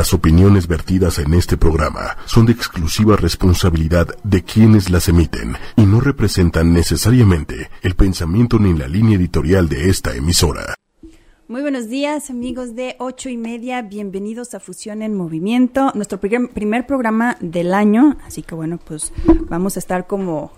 [0.00, 5.82] Las opiniones vertidas en este programa son de exclusiva responsabilidad de quienes las emiten y
[5.82, 10.74] no representan necesariamente el pensamiento ni la línea editorial de esta emisora.
[11.48, 16.86] Muy buenos días amigos de ocho y media, bienvenidos a Fusión en Movimiento, nuestro primer,
[16.86, 19.12] programa del año, así que bueno, pues
[19.50, 20.50] vamos a estar como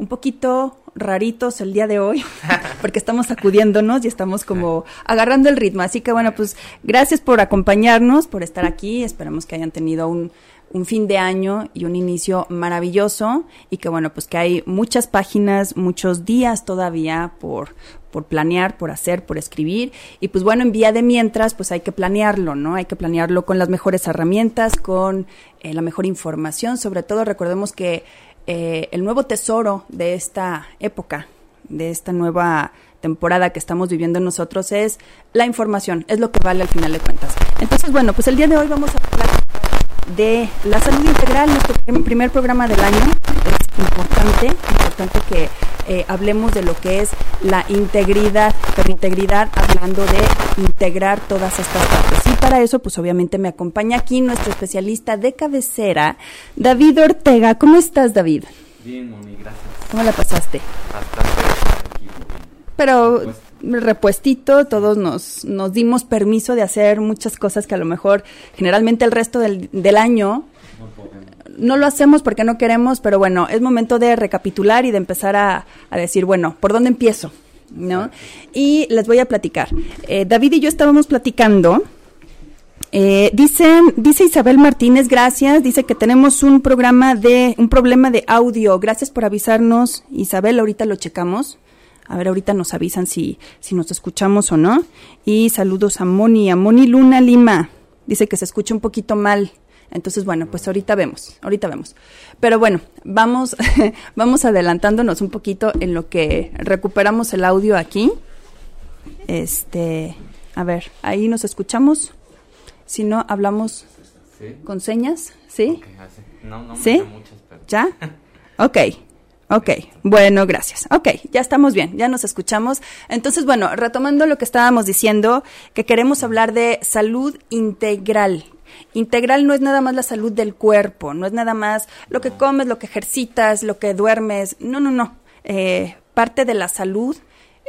[0.00, 2.24] un poquito raritos el día de hoy,
[2.80, 5.82] porque estamos sacudiéndonos y estamos como agarrando el ritmo.
[5.82, 9.04] Así que bueno, pues gracias por acompañarnos, por estar aquí.
[9.04, 10.32] Esperamos que hayan tenido un,
[10.72, 15.06] un fin de año y un inicio maravilloso y que bueno, pues que hay muchas
[15.06, 17.74] páginas, muchos días todavía por,
[18.10, 19.92] por planear, por hacer, por escribir.
[20.20, 22.74] Y pues bueno, en vía de mientras, pues hay que planearlo, ¿no?
[22.74, 25.26] Hay que planearlo con las mejores herramientas, con
[25.60, 26.78] eh, la mejor información.
[26.78, 28.04] Sobre todo, recordemos que
[28.52, 31.28] eh, el nuevo tesoro de esta época,
[31.68, 34.98] de esta nueva temporada que estamos viviendo nosotros es
[35.32, 37.32] la información, es lo que vale al final de cuentas.
[37.60, 39.28] Entonces, bueno, pues el día de hoy vamos a hablar
[40.16, 42.98] de la salud integral, nuestro primer programa del año.
[42.98, 45.48] Es importante, importante que
[45.88, 47.10] eh, hablemos de lo que es
[47.42, 52.26] la integridad, pero integridad hablando de integrar todas estas partes.
[52.26, 56.16] Y para eso, pues obviamente me acompaña aquí nuestro especialista de cabecera,
[56.56, 57.56] David Ortega.
[57.56, 58.44] ¿Cómo estás, David?
[58.84, 59.62] Bien, Moni, gracias.
[59.90, 60.60] ¿Cómo la pasaste?
[60.92, 61.42] Bastante
[62.76, 63.22] Pero
[63.62, 68.24] repuestito, todos nos, nos dimos permiso de hacer muchas cosas que a lo mejor
[68.56, 70.44] generalmente el resto del, del año
[70.78, 70.86] no
[71.76, 75.66] lo hacemos porque no queremos, pero bueno, es momento de recapitular y de empezar a,
[75.90, 77.32] decir, bueno, ¿por dónde empiezo?
[77.70, 78.10] ¿No?
[78.52, 79.68] Y les voy a platicar.
[80.08, 81.84] Eh, David y yo estábamos platicando.
[82.92, 85.62] Eh, dicen, dice Isabel Martínez, gracias.
[85.62, 88.78] Dice que tenemos un programa de, un problema de audio.
[88.80, 90.58] Gracias por avisarnos, Isabel.
[90.58, 91.58] Ahorita lo checamos.
[92.06, 94.82] A ver, ahorita nos avisan si, si nos escuchamos o no.
[95.24, 97.70] Y saludos a Moni, a Moni Luna Lima.
[98.06, 99.52] Dice que se escucha un poquito mal.
[99.90, 101.96] Entonces, bueno, pues ahorita vemos, ahorita vemos.
[102.38, 103.56] Pero bueno, vamos,
[104.16, 108.12] vamos adelantándonos un poquito en lo que recuperamos el audio aquí.
[109.26, 110.16] Este,
[110.54, 112.12] a ver, ahí nos escuchamos.
[112.86, 113.86] Si no, hablamos
[114.64, 115.80] con señas, ¿sí?
[116.42, 117.02] No, no ¿Sí?
[117.68, 117.88] ¿Ya?
[118.58, 118.76] Ok.
[119.52, 119.70] Ok,
[120.04, 120.86] bueno, gracias.
[120.92, 122.82] Ok, ya estamos bien, ya nos escuchamos.
[123.08, 125.42] Entonces, bueno, retomando lo que estábamos diciendo,
[125.74, 128.44] que queremos hablar de salud integral.
[128.92, 132.30] Integral no es nada más la salud del cuerpo, no es nada más lo que
[132.30, 134.56] comes, lo que ejercitas, lo que duermes.
[134.60, 135.16] No, no, no.
[135.44, 137.16] Eh, parte de la salud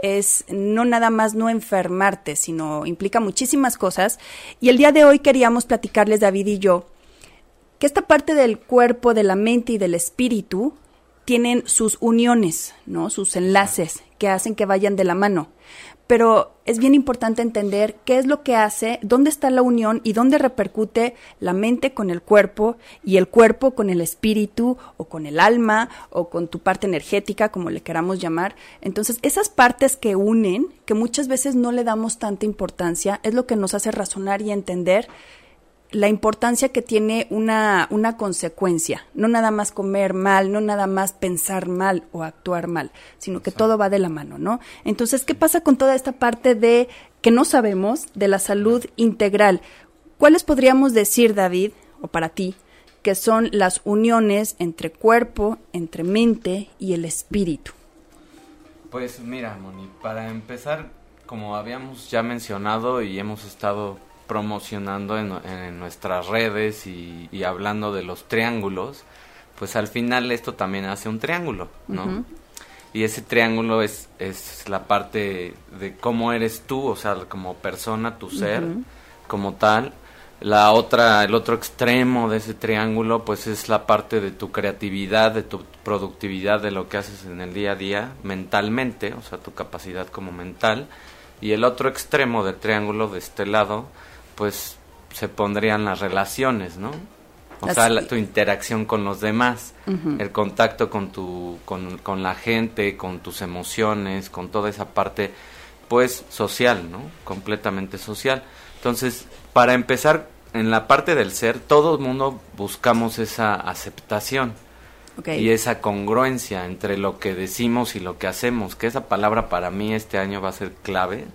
[0.01, 4.19] es no nada más no enfermarte, sino implica muchísimas cosas.
[4.59, 6.87] Y el día de hoy queríamos platicarles, David y yo,
[7.79, 10.73] que esta parte del cuerpo, de la mente y del espíritu
[11.25, 13.09] tienen sus uniones, ¿no?
[13.09, 15.49] Sus enlaces que hacen que vayan de la mano
[16.11, 20.11] pero es bien importante entender qué es lo que hace, dónde está la unión y
[20.11, 25.25] dónde repercute la mente con el cuerpo y el cuerpo con el espíritu o con
[25.25, 28.57] el alma o con tu parte energética, como le queramos llamar.
[28.81, 33.47] Entonces, esas partes que unen, que muchas veces no le damos tanta importancia, es lo
[33.47, 35.07] que nos hace razonar y entender
[35.91, 41.11] la importancia que tiene una, una consecuencia, no nada más comer mal, no nada más
[41.11, 44.59] pensar mal o actuar mal, sino que todo va de la mano, ¿no?
[44.85, 46.87] Entonces, ¿qué pasa con toda esta parte de
[47.21, 49.61] que no sabemos de la salud integral?
[50.17, 51.71] ¿Cuáles podríamos decir, David,
[52.01, 52.55] o para ti,
[53.01, 57.73] que son las uniones entre cuerpo, entre mente y el espíritu?
[58.89, 60.89] Pues mira, Moni, para empezar,
[61.25, 63.97] como habíamos ya mencionado y hemos estado
[64.31, 69.03] promocionando en, nuestras redes y, hablando de los triángulos,
[69.59, 72.23] pues al final esto también hace un triángulo, ¿no?
[72.93, 78.17] Y ese triángulo es, es la parte de cómo eres tú, o sea, como persona,
[78.19, 78.63] tu ser,
[79.27, 79.91] como tal.
[80.39, 85.33] La otra, el otro extremo de ese triángulo, pues es la parte de tu creatividad,
[85.33, 89.39] de tu productividad, de lo que haces en el día a día, mentalmente, o sea,
[89.39, 90.87] tu capacidad como mental.
[91.41, 93.87] Y el otro extremo del triángulo de este lado,
[94.35, 94.77] pues
[95.13, 96.91] se pondrían las relaciones, ¿no?
[97.61, 99.73] O sea, tu interacción con los demás,
[100.17, 105.31] el contacto con tu, con, con, la gente, con tus emociones, con toda esa parte,
[105.87, 107.01] pues, social, ¿no?
[107.23, 108.43] Completamente social.
[108.77, 114.53] Entonces, para empezar, en la parte del ser, todo el mundo buscamos esa aceptación
[115.27, 119.69] y esa congruencia entre lo que decimos y lo que hacemos, que esa palabra para
[119.69, 121.25] mí este año va a ser clave,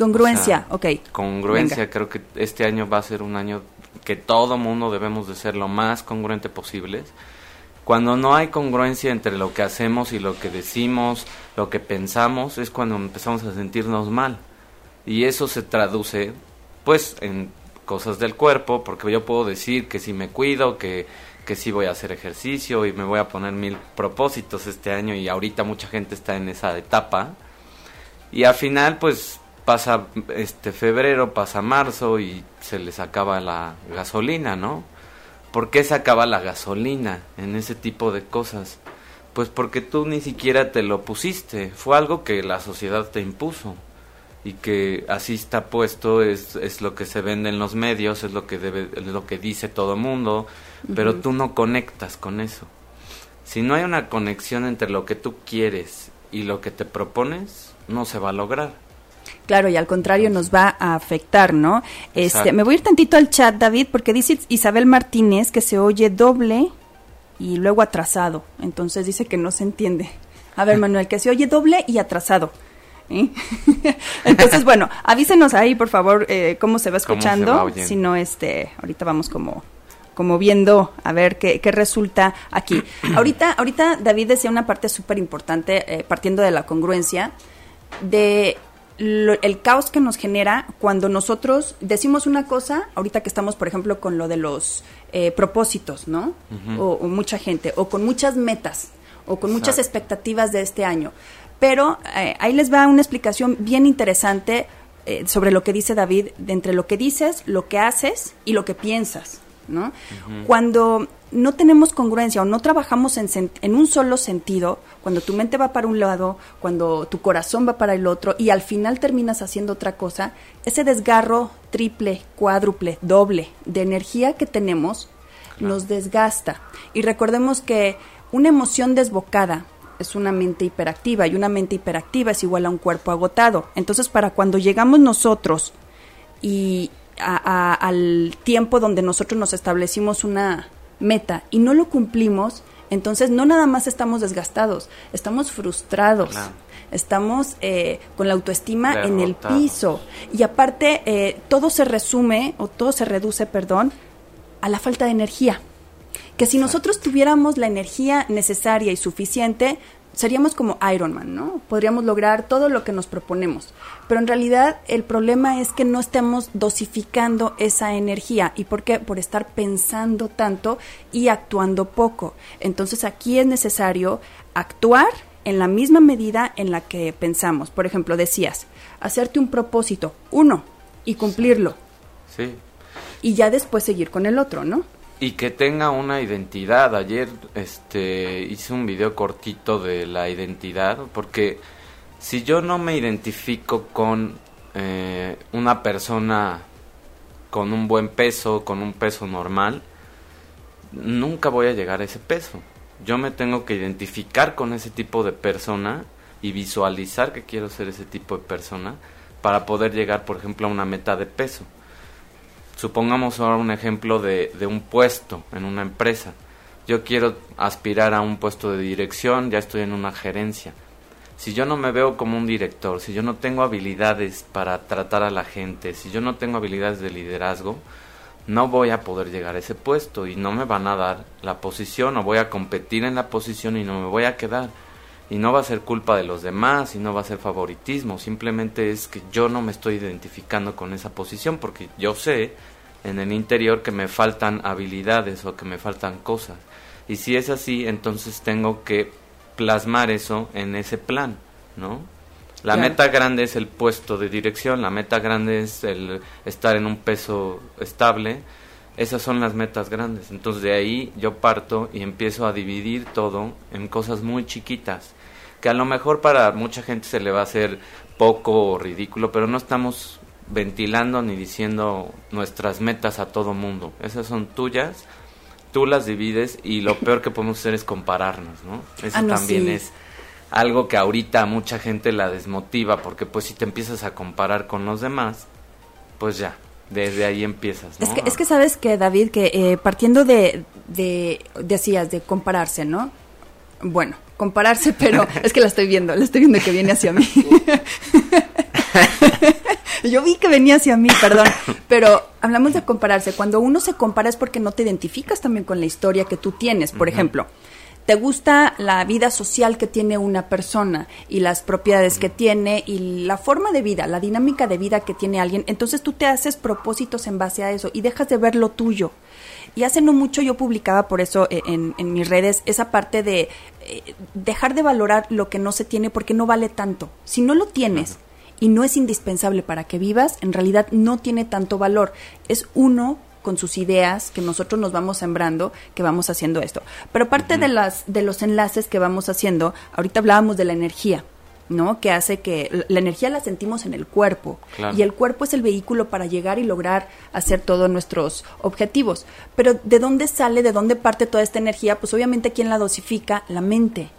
[0.00, 0.86] Congruencia, ok.
[1.12, 3.60] Congruencia, creo que este año va a ser un año
[4.02, 7.04] que todo mundo debemos de ser lo más congruente posible.
[7.84, 12.56] Cuando no hay congruencia entre lo que hacemos y lo que decimos, lo que pensamos,
[12.56, 14.38] es cuando empezamos a sentirnos mal.
[15.04, 16.32] Y eso se traduce,
[16.82, 17.52] pues, en
[17.84, 21.06] cosas del cuerpo, porque yo puedo decir que si me cuido, que,
[21.44, 25.14] que sí voy a hacer ejercicio y me voy a poner mil propósitos este año
[25.14, 27.34] y ahorita mucha gente está en esa etapa.
[28.32, 29.39] Y al final pues
[29.70, 34.82] pasa este febrero, pasa marzo y se les acaba la gasolina, ¿no?
[35.52, 38.80] ¿Por qué se acaba la gasolina en ese tipo de cosas?
[39.32, 43.76] Pues porque tú ni siquiera te lo pusiste, fue algo que la sociedad te impuso
[44.42, 48.32] y que así está puesto, es, es lo que se vende en los medios, es
[48.32, 50.48] lo que, debe, es lo que dice todo mundo,
[50.96, 52.66] pero tú no conectas con eso.
[53.44, 57.72] Si no hay una conexión entre lo que tú quieres y lo que te propones,
[57.86, 58.89] no se va a lograr.
[59.50, 61.82] Claro, y al contrario nos va a afectar, ¿no?
[62.14, 65.76] Este, me voy a ir tantito al chat, David, porque dice Isabel Martínez que se
[65.76, 66.70] oye doble
[67.40, 68.44] y luego atrasado.
[68.62, 70.08] Entonces dice que no se entiende.
[70.54, 72.52] A ver, Manuel, que se oye doble y atrasado.
[74.24, 77.72] Entonces, bueno, avísenos ahí, por favor, eh, cómo se va escuchando.
[77.74, 79.64] si no, este, ahorita vamos como
[80.14, 82.84] como viendo a ver qué, qué resulta aquí.
[83.16, 87.32] ahorita, ahorita David decía una parte súper importante, eh, partiendo de la congruencia,
[88.00, 88.56] de
[89.00, 93.98] el caos que nos genera cuando nosotros decimos una cosa, ahorita que estamos, por ejemplo,
[93.98, 96.34] con lo de los eh, propósitos, ¿no?
[96.78, 98.90] o, mucha gente, o con muchas metas,
[99.26, 101.12] o con muchas expectativas de este año.
[101.58, 104.66] Pero eh, ahí les va una explicación bien interesante
[105.06, 108.52] eh, sobre lo que dice David, de entre lo que dices, lo que haces y
[108.52, 109.92] lo que piensas, ¿no?
[110.46, 115.56] Cuando no tenemos congruencia o no trabajamos en, en, un solo sentido, cuando tu mente
[115.56, 119.42] va para un lado, cuando tu corazón va para el otro y al final terminas
[119.42, 120.32] haciendo otra cosa,
[120.64, 125.08] ese desgarro triple, cuádruple, doble de energía que tenemos
[125.60, 126.60] nos desgasta.
[126.94, 127.96] Y recordemos que
[128.32, 129.66] una emoción desbocada
[129.98, 133.68] es una mente hiperactiva y una mente hiperactiva es igual a un cuerpo agotado.
[133.74, 135.72] Entonces, para cuando llegamos nosotros
[136.40, 140.68] y al tiempo donde nosotros nos establecimos una
[141.00, 146.36] meta y no lo cumplimos, entonces no nada más estamos desgastados, estamos frustrados.
[146.92, 150.00] Estamos eh, con la autoestima en el piso.
[150.32, 153.92] Y aparte, eh, todo se resume, o todo se reduce, perdón,
[154.60, 155.60] a la falta de energía
[156.40, 159.78] que si nosotros tuviéramos la energía necesaria y suficiente,
[160.12, 161.60] seríamos como Iron Man, ¿no?
[161.68, 163.72] Podríamos lograr todo lo que nos proponemos.
[164.08, 168.52] Pero en realidad el problema es que no estemos dosificando esa energía.
[168.56, 168.98] ¿Y por qué?
[168.98, 170.78] Por estar pensando tanto
[171.12, 172.34] y actuando poco.
[172.60, 174.20] Entonces aquí es necesario
[174.54, 175.08] actuar
[175.44, 177.70] en la misma medida en la que pensamos.
[177.70, 178.66] Por ejemplo, decías,
[179.00, 180.64] hacerte un propósito, uno,
[181.04, 181.74] y cumplirlo.
[182.36, 182.54] Sí.
[183.22, 184.84] Y ya después seguir con el otro, ¿no?
[185.20, 186.96] Y que tenga una identidad.
[186.96, 191.60] Ayer este hice un video cortito de la identidad porque
[192.18, 194.38] si yo no me identifico con
[194.74, 196.62] eh, una persona
[197.50, 199.82] con un buen peso, con un peso normal,
[200.92, 202.60] nunca voy a llegar a ese peso.
[203.04, 206.04] Yo me tengo que identificar con ese tipo de persona
[206.42, 208.94] y visualizar que quiero ser ese tipo de persona
[209.42, 211.64] para poder llegar, por ejemplo, a una meta de peso.
[212.80, 216.32] Supongamos ahora un ejemplo de, de un puesto en una empresa.
[216.88, 220.72] Yo quiero aspirar a un puesto de dirección, ya estoy en una gerencia.
[221.36, 225.22] Si yo no me veo como un director, si yo no tengo habilidades para tratar
[225.22, 227.76] a la gente, si yo no tengo habilidades de liderazgo,
[228.46, 231.60] no voy a poder llegar a ese puesto y no me van a dar la
[231.60, 234.70] posición o voy a competir en la posición y no me voy a quedar.
[235.30, 238.18] Y no va a ser culpa de los demás y no va a ser favoritismo,
[238.18, 242.54] simplemente es que yo no me estoy identificando con esa posición porque yo sé
[243.04, 246.56] en el interior que me faltan habilidades o que me faltan cosas.
[247.08, 249.12] Y si es así, entonces tengo que
[249.56, 251.36] plasmar eso en ese plan,
[251.76, 252.00] ¿no?
[252.62, 256.86] La meta grande es el puesto de dirección, la meta grande es el estar en
[256.86, 258.42] un peso estable.
[258.96, 260.30] Esas son las metas grandes.
[260.30, 265.12] Entonces de ahí yo parto y empiezo a dividir todo en cosas muy chiquitas,
[265.60, 267.78] que a lo mejor para mucha gente se le va a hacer
[268.18, 273.92] poco o ridículo, pero no estamos ventilando ni diciendo nuestras metas a todo mundo.
[274.02, 275.04] Esas son tuyas,
[275.72, 278.82] tú las divides y lo peor que podemos hacer es compararnos, ¿no?
[279.06, 279.70] Eso Ah, no, también sí.
[279.70, 279.92] es
[280.50, 284.66] algo que ahorita a mucha gente la desmotiva porque pues si te empiezas a comparar
[284.66, 285.46] con los demás,
[286.18, 286.56] pues ya,
[286.90, 288.06] desde ahí empiezas, ¿no?
[288.06, 292.84] Es que, es que sabes que, David, que eh, partiendo de, de, decías, de compararse,
[292.84, 293.10] ¿no?
[293.80, 297.28] Bueno, compararse, pero es que la estoy viendo, la estoy viendo que viene hacia mí.
[300.02, 301.46] Yo vi que venía hacia mí, perdón,
[301.86, 303.32] pero hablamos de compararse.
[303.32, 306.52] Cuando uno se compara es porque no te identificas también con la historia que tú
[306.52, 306.92] tienes.
[306.92, 307.46] Por ejemplo,
[308.10, 313.24] te gusta la vida social que tiene una persona y las propiedades que tiene y
[313.24, 316.56] la forma de vida, la dinámica de vida que tiene alguien, entonces tú te haces
[316.56, 319.12] propósitos en base a eso y dejas de ver lo tuyo.
[319.76, 323.48] Y hace no mucho yo publicaba por eso eh, en, mis redes esa parte de
[323.82, 327.10] eh, dejar de valorar lo que no se tiene porque no vale tanto.
[327.24, 328.18] Si no lo tienes
[328.58, 332.12] y no es indispensable para que vivas, en realidad no tiene tanto valor.
[332.48, 336.82] Es uno con sus ideas que nosotros nos vamos sembrando que vamos haciendo esto.
[337.12, 341.24] Pero parte de las de los enlaces que vamos haciendo, ahorita hablábamos de la energía.
[341.68, 342.00] ¿no?
[342.00, 344.58] Que hace que la energía la sentimos en el cuerpo
[344.96, 349.24] y el cuerpo es el vehículo para llegar y lograr hacer todos nuestros objetivos.
[349.54, 352.00] Pero ¿de dónde sale, de dónde parte toda esta energía?
[352.00, 354.10] Pues obviamente quién la dosifica, la mente.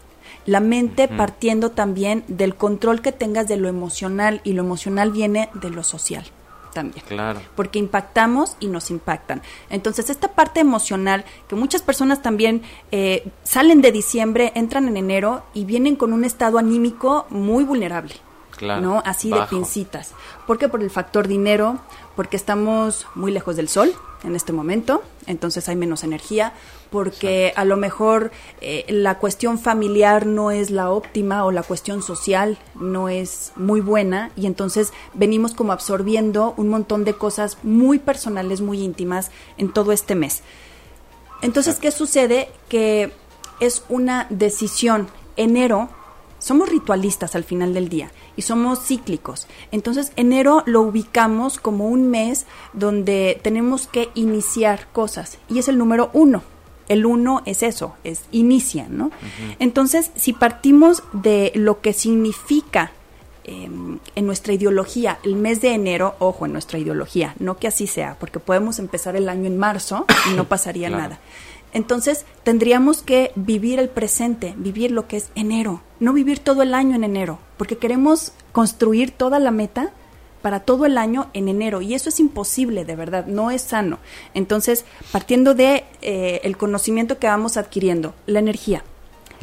[0.45, 5.49] La mente partiendo también del control que tengas de lo emocional y lo emocional viene
[5.53, 6.23] de lo social
[6.71, 7.03] también.
[7.07, 7.41] Claro.
[7.55, 9.41] Porque impactamos y nos impactan.
[9.69, 15.43] Entonces, esta parte emocional, que muchas personas también eh, salen de diciembre, entran en enero
[15.53, 18.15] y vienen con un estado anímico muy vulnerable.
[18.57, 19.03] Claro, ¿no?
[19.05, 20.13] Así de pincitas.
[20.45, 20.67] ¿Por qué?
[20.69, 21.79] Por el factor dinero,
[22.15, 26.53] porque estamos muy lejos del sol en este momento, entonces hay menos energía,
[26.89, 32.03] porque a lo mejor eh, la cuestión familiar no es la óptima o la cuestión
[32.03, 37.99] social no es muy buena y entonces venimos como absorbiendo un montón de cosas muy
[37.99, 40.43] personales, muy íntimas en todo este mes.
[41.41, 42.49] Entonces, ¿qué sucede?
[42.69, 43.11] Que
[43.59, 45.07] es una decisión.
[45.37, 45.89] Enero
[46.41, 49.47] somos ritualistas al final del día y somos cíclicos.
[49.71, 55.77] Entonces, enero lo ubicamos como un mes donde tenemos que iniciar cosas y es el
[55.77, 56.43] número uno.
[56.89, 59.11] El uno es eso, es inicia, ¿no?
[59.59, 62.91] Entonces, si partimos de lo que significa
[63.43, 67.87] em, en nuestra ideología el mes de enero, ojo, en nuestra ideología, no que así
[67.87, 71.19] sea, porque podemos empezar el año en marzo y no pasaría nada.
[71.71, 76.73] Entonces tendríamos que vivir el presente, vivir lo que es enero, no vivir todo el
[76.73, 79.93] año en enero, porque queremos construir toda la meta
[80.41, 83.99] para todo el año en enero y eso es imposible de verdad no es sano.
[84.33, 88.83] Entonces partiendo de eh, el conocimiento que vamos adquiriendo la energía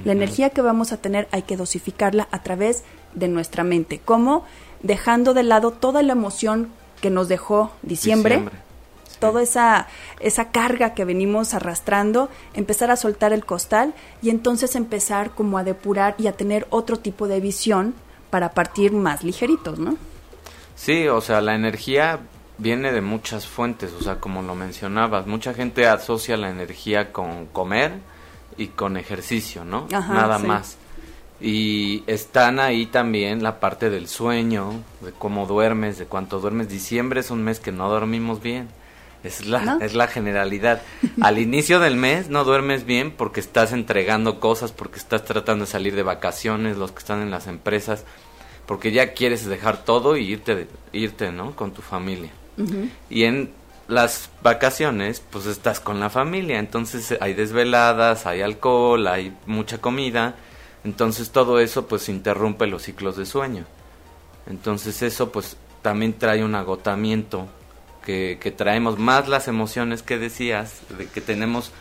[0.04, 2.84] la energía que vamos a tener hay que dosificarla a través
[3.14, 4.00] de nuestra mente.
[4.04, 4.44] Como
[4.82, 6.68] dejando de lado toda la emoción
[7.00, 8.42] que nos dejó diciembre
[9.18, 9.86] toda esa,
[10.20, 15.64] esa carga que venimos arrastrando, empezar a soltar el costal y entonces empezar como a
[15.64, 17.94] depurar y a tener otro tipo de visión
[18.30, 19.96] para partir más ligeritos, ¿no?
[20.76, 22.20] Sí, o sea, la energía
[22.58, 27.46] viene de muchas fuentes, o sea, como lo mencionabas, mucha gente asocia la energía con
[27.46, 27.92] comer
[28.56, 29.86] y con ejercicio, ¿no?
[29.90, 30.76] Nada más.
[31.40, 36.68] Y están ahí también la parte del sueño, de cómo duermes, de cuánto duermes.
[36.68, 38.68] Diciembre es un mes que no dormimos bien.
[39.24, 40.82] Es la, es la generalidad.
[41.20, 45.70] Al inicio del mes no duermes bien porque estás entregando cosas, porque estás tratando de
[45.70, 48.04] salir de vacaciones, los que están en las empresas,
[48.66, 51.56] porque ya quieres dejar todo y irte, irte ¿no?
[51.56, 52.30] Con tu familia.
[53.08, 53.50] Y en
[53.86, 60.34] las vacaciones, pues estás con la familia, entonces hay desveladas, hay alcohol, hay mucha comida,
[60.84, 63.64] entonces todo eso pues interrumpe los ciclos de sueño.
[64.46, 67.48] Entonces eso pues también trae un agotamiento
[68.08, 71.72] que, traemos, más las emociones que decías, de que tenemos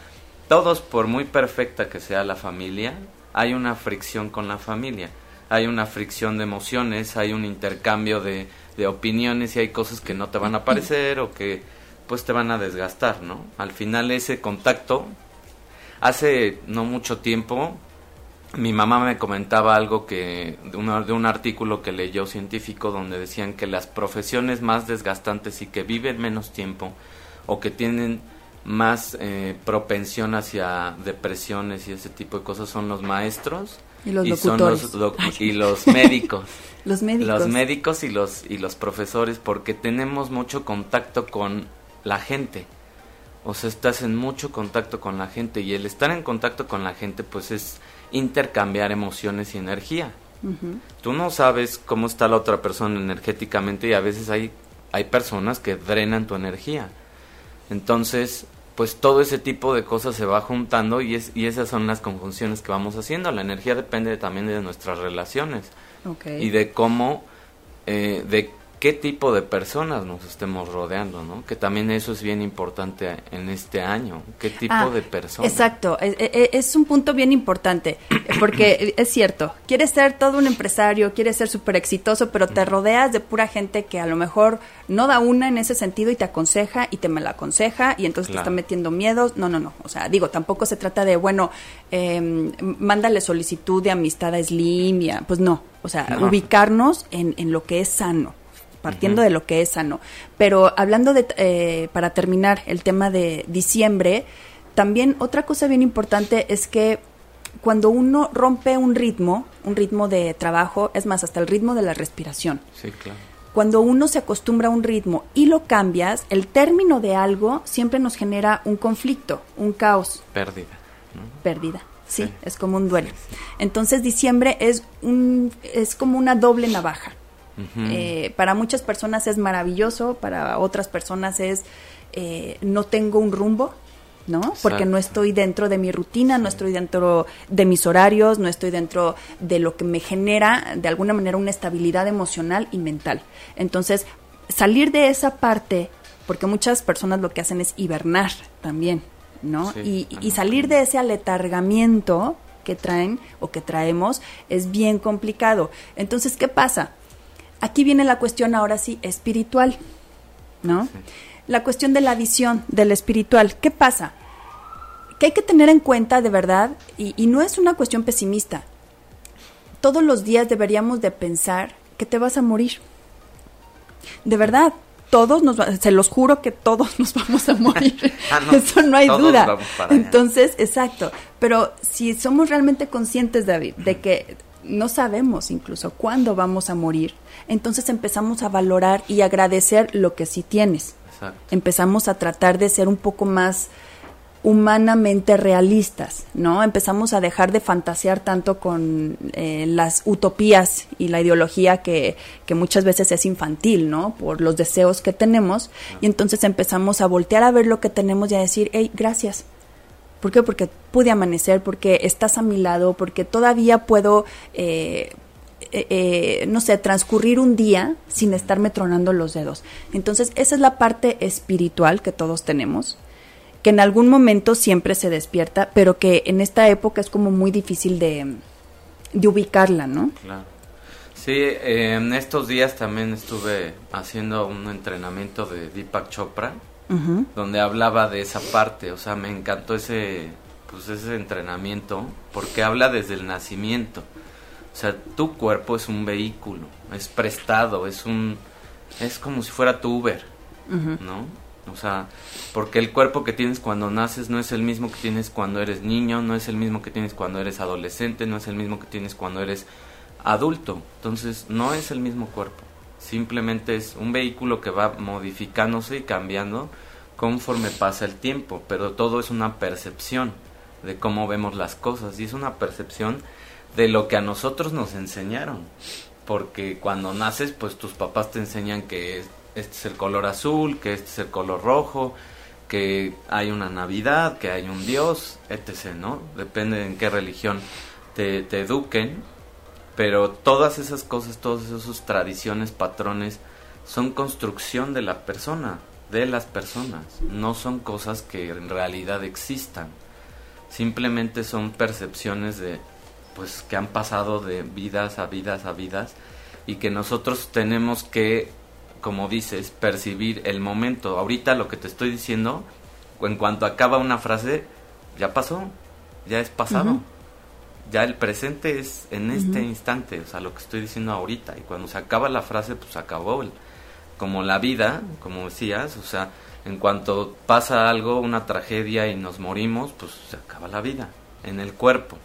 [0.50, 2.96] todos, por muy perfecta que sea la familia,
[3.32, 5.10] hay una fricción con la familia,
[5.50, 10.14] hay una fricción de emociones, hay un intercambio de, de opiniones y hay cosas que
[10.14, 11.62] no te van a parecer o que
[12.08, 13.46] pues te van a desgastar, ¿no?
[13.58, 15.06] Al final ese contacto,
[16.02, 17.78] hace no mucho tiempo,
[18.58, 23.54] mi mamá me comentaba algo que de, de un artículo que leyó científico donde decían
[23.54, 26.92] que las profesiones más desgastantes y que viven menos tiempo
[27.46, 28.20] o que tienen
[28.66, 34.28] más eh, propensión hacia depresiones y ese tipo de cosas son los maestros y los,
[35.40, 36.46] y los médicos.
[36.86, 37.28] Los médicos.
[37.28, 41.66] Los médicos y los y los profesores porque tenemos mucho contacto con
[42.06, 42.66] la gente.
[43.44, 46.86] O sea estás en mucho contacto con la gente y el estar en contacto con
[46.86, 50.12] la gente pues es intercambiar emociones y energía.
[51.02, 54.52] Tú no sabes cómo está la otra persona energéticamente y a veces hay,
[54.92, 56.90] hay personas que drenan tu energía.
[57.70, 58.46] Entonces,
[58.76, 62.00] pues todo ese tipo de cosas se va juntando y, es, y esas son las
[62.00, 63.32] conjunciones que vamos haciendo.
[63.32, 65.72] La energía depende también de nuestras relaciones
[66.26, 67.26] y de cómo,
[67.88, 71.44] eh, de qué tipo de personas nos estemos rodeando, ¿no?
[71.46, 75.52] Que también eso es bien importante en este año, qué tipo Ah, de personas.
[75.52, 77.98] Exacto, e- e- es, un punto bien importante,
[78.40, 83.12] porque es cierto, quieres ser todo un empresario, quieres ser súper exitoso, pero te rodeas
[83.12, 86.26] de pura gente que a lo mejor no da una en ese sentido y te
[86.26, 89.38] aconseja y te me la aconseja y entonces te está metiendo miedos.
[89.38, 91.50] No, no, no, o sea, digo, tampoco se trata de, bueno,
[91.92, 92.22] eh,
[92.62, 96.28] mándale solicitud de amistad a Slim, y a- pues no, o sea, No.
[96.28, 98.34] ubicarnos en, en lo que es sano
[98.82, 100.00] partiendo de lo que es sano.
[100.38, 104.26] Pero hablando de, eh, para terminar el tema de diciembre,
[104.76, 107.00] también otra cosa bien importante es que
[107.62, 111.82] cuando uno rompe un ritmo, un ritmo de trabajo, es más, hasta el ritmo de
[111.82, 113.18] la respiración, Sí, claro.
[113.54, 117.98] cuando uno se acostumbra a un ritmo y lo cambias, el término de algo siempre
[118.00, 120.68] nos genera un conflicto, un caos Pérdida,
[121.16, 121.22] ¿no?
[121.42, 121.82] pérdida.
[122.08, 122.34] Sí, Sí.
[122.44, 123.10] es como un duelo.
[123.60, 127.12] Entonces diciembre es un es como una doble navaja.
[127.78, 131.64] Eh, para muchas personas es maravilloso, para otras personas es
[132.14, 133.74] eh, no tengo un rumbo,
[134.28, 134.54] ¿no?
[134.62, 138.72] Porque no estoy dentro de mi rutina, no estoy dentro de mis horarios, no estoy
[138.72, 143.22] dentro de lo que me genera de alguna manera una estabilidad emocional y mental.
[143.56, 144.06] Entonces,
[144.50, 145.90] salir de esa parte,
[146.26, 149.02] porque muchas personas lo que hacen es hibernar también,
[149.42, 149.72] ¿no?
[149.74, 152.36] Sí, y, y salir de ese aletargamiento
[152.68, 155.72] que traen o que traemos es bien complicado.
[155.96, 156.92] Entonces, ¿qué pasa?
[157.62, 159.78] Aquí viene la cuestión ahora sí espiritual,
[160.64, 160.84] ¿no?
[160.86, 160.92] Sí.
[161.48, 163.56] La cuestión de la visión del espiritual.
[163.60, 164.12] ¿Qué pasa?
[165.20, 168.64] Que hay que tener en cuenta de verdad, y, y no es una cuestión pesimista,
[169.82, 172.74] todos los días deberíamos de pensar que te vas a morir.
[174.26, 174.74] De verdad,
[175.10, 177.96] todos nos, va- se los juro que todos nos vamos a morir.
[178.32, 179.58] Ah, no, Eso no hay duda.
[179.90, 181.12] Entonces, exacto.
[181.40, 184.36] Pero si somos realmente conscientes, David, de que
[184.68, 187.14] no sabemos incluso cuándo vamos a morir,
[187.48, 190.96] entonces empezamos a valorar y agradecer lo que sí tienes.
[191.14, 191.40] Exacto.
[191.52, 193.70] Empezamos a tratar de ser un poco más
[194.44, 196.64] humanamente realistas, ¿no?
[196.64, 202.56] Empezamos a dejar de fantasear tanto con eh, las utopías y la ideología que, que
[202.56, 204.16] muchas veces es infantil, ¿no?
[204.16, 205.70] Por los deseos que tenemos.
[206.02, 209.44] Y entonces empezamos a voltear a ver lo que tenemos y a decir, hey, gracias.
[210.20, 210.44] ¿Por qué?
[210.44, 215.12] Porque pude amanecer, porque estás a mi lado, porque todavía puedo, eh,
[215.72, 219.64] eh, eh, no sé, transcurrir un día sin estarme tronando los dedos.
[219.94, 222.98] Entonces, esa es la parte espiritual que todos tenemos,
[223.62, 227.52] que en algún momento siempre se despierta, pero que en esta época es como muy
[227.52, 228.36] difícil de,
[229.14, 230.12] de ubicarla, ¿no?
[230.24, 230.44] Claro.
[231.14, 236.54] Sí, en estos días también estuve haciendo un entrenamiento de Deepak Chopra,
[237.36, 240.30] Donde hablaba de esa parte, o sea, me encantó ese,
[240.70, 244.02] pues ese entrenamiento, porque habla desde el nacimiento.
[244.74, 248.38] O sea, tu cuerpo es un vehículo, es prestado, es un,
[249.00, 250.24] es como si fuera tu Uber.
[250.70, 251.26] ¿no?
[251.72, 252.08] O sea,
[252.54, 255.82] porque el cuerpo que tienes cuando naces no es el mismo que tienes cuando eres
[255.82, 258.88] niño, no es el mismo que tienes cuando eres adolescente, no es el mismo que
[258.88, 259.66] tienes cuando eres
[260.24, 260.82] adulto.
[260.98, 262.64] Entonces, no es el mismo cuerpo.
[263.08, 266.70] Simplemente es un vehículo que va modificándose y cambiando
[267.16, 270.34] conforme pasa el tiempo, pero todo es una percepción
[270.84, 273.22] de cómo vemos las cosas y es una percepción
[273.78, 275.62] de lo que a nosotros nos enseñaron.
[276.26, 280.78] Porque cuando naces, pues tus papás te enseñan que es- este es el color azul,
[280.80, 282.14] que este es el color rojo,
[282.68, 286.20] que hay una Navidad, que hay un Dios, etc., ¿no?
[286.36, 287.62] Depende en qué religión
[288.14, 289.24] te, te eduquen,
[289.98, 293.40] pero todas esas cosas, todas esas tradiciones, patrones,
[293.84, 295.80] son construcción de la persona,
[296.12, 299.88] de las personas, no son cosas que en realidad existan,
[300.70, 302.80] simplemente son percepciones de,
[303.36, 306.14] pues, que han pasado de vidas a vidas a vidas
[306.68, 308.52] y que nosotros tenemos que,
[309.02, 311.18] como dices, percibir el momento.
[311.18, 312.64] Ahorita lo que te estoy diciendo,
[313.20, 314.64] en cuanto acaba una frase,
[315.18, 315.64] ya pasó,
[316.28, 317.00] ya es pasado.
[317.92, 321.56] Ya el presente es en este instante, o sea, lo que estoy diciendo ahorita.
[321.58, 323.44] Y cuando se acaba la frase, pues se acabó.
[323.44, 323.52] El,
[324.18, 326.32] como la vida, como decías, o sea,
[326.66, 331.10] en cuanto pasa algo, una tragedia y nos morimos, pues se acaba la vida
[331.44, 332.18] en el cuerpo.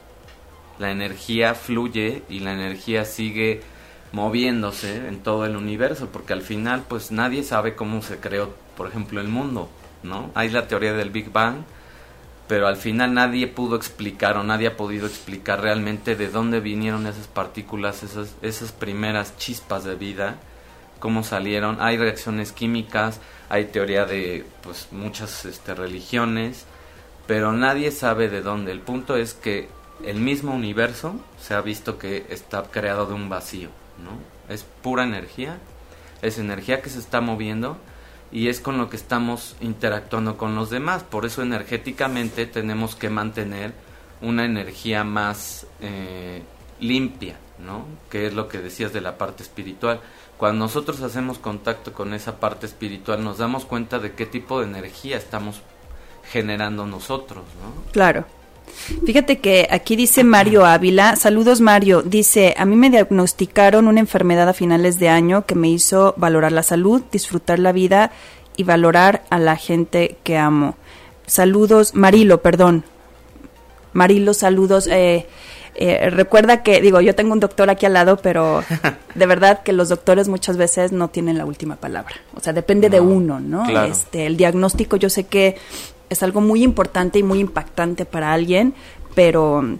[0.78, 3.60] La energía fluye y la energía sigue
[4.10, 8.88] moviéndose en todo el universo, porque al final pues nadie sabe cómo se creó, por
[8.88, 9.68] ejemplo, el mundo,
[10.02, 10.30] ¿no?
[10.34, 11.58] Hay la teoría del Big Bang,
[12.52, 17.06] pero al final nadie pudo explicar o nadie ha podido explicar realmente de dónde vinieron
[17.06, 20.36] esas partículas, esas, esas primeras chispas de vida,
[20.98, 21.80] cómo salieron.
[21.80, 26.66] Hay reacciones químicas, hay teoría de pues muchas este, religiones,
[27.26, 28.70] pero nadie sabe de dónde.
[28.70, 29.70] El punto es que
[30.04, 33.70] el mismo universo se ha visto que está creado de un vacío,
[34.04, 34.52] ¿no?
[34.54, 35.56] Es pura energía
[36.22, 37.76] es energía que se está moviendo
[38.32, 41.02] y es con lo que estamos interactuando con los demás.
[41.02, 43.72] Por eso energéticamente tenemos que mantener
[44.22, 46.42] una energía más eh,
[46.80, 47.84] limpia, ¿no?
[48.10, 50.00] Que es lo que decías de la parte espiritual.
[50.38, 54.66] Cuando nosotros hacemos contacto con esa parte espiritual nos damos cuenta de qué tipo de
[54.66, 55.60] energía estamos
[56.30, 57.92] generando nosotros, ¿no?
[57.92, 58.24] Claro.
[59.06, 64.48] Fíjate que aquí dice Mario Ávila, saludos Mario, dice, a mí me diagnosticaron una enfermedad
[64.48, 68.10] a finales de año que me hizo valorar la salud, disfrutar la vida
[68.56, 70.76] y valorar a la gente que amo.
[71.26, 72.84] Saludos, Marilo, perdón.
[73.92, 74.86] Marilo, saludos.
[74.86, 75.26] Eh,
[75.74, 78.62] eh, recuerda que, digo, yo tengo un doctor aquí al lado, pero
[79.14, 82.14] de verdad que los doctores muchas veces no tienen la última palabra.
[82.34, 83.68] O sea, depende de uno, ¿no?
[83.84, 85.56] Este, el diagnóstico yo sé que
[86.12, 88.74] es algo muy importante y muy impactante para alguien,
[89.14, 89.78] pero,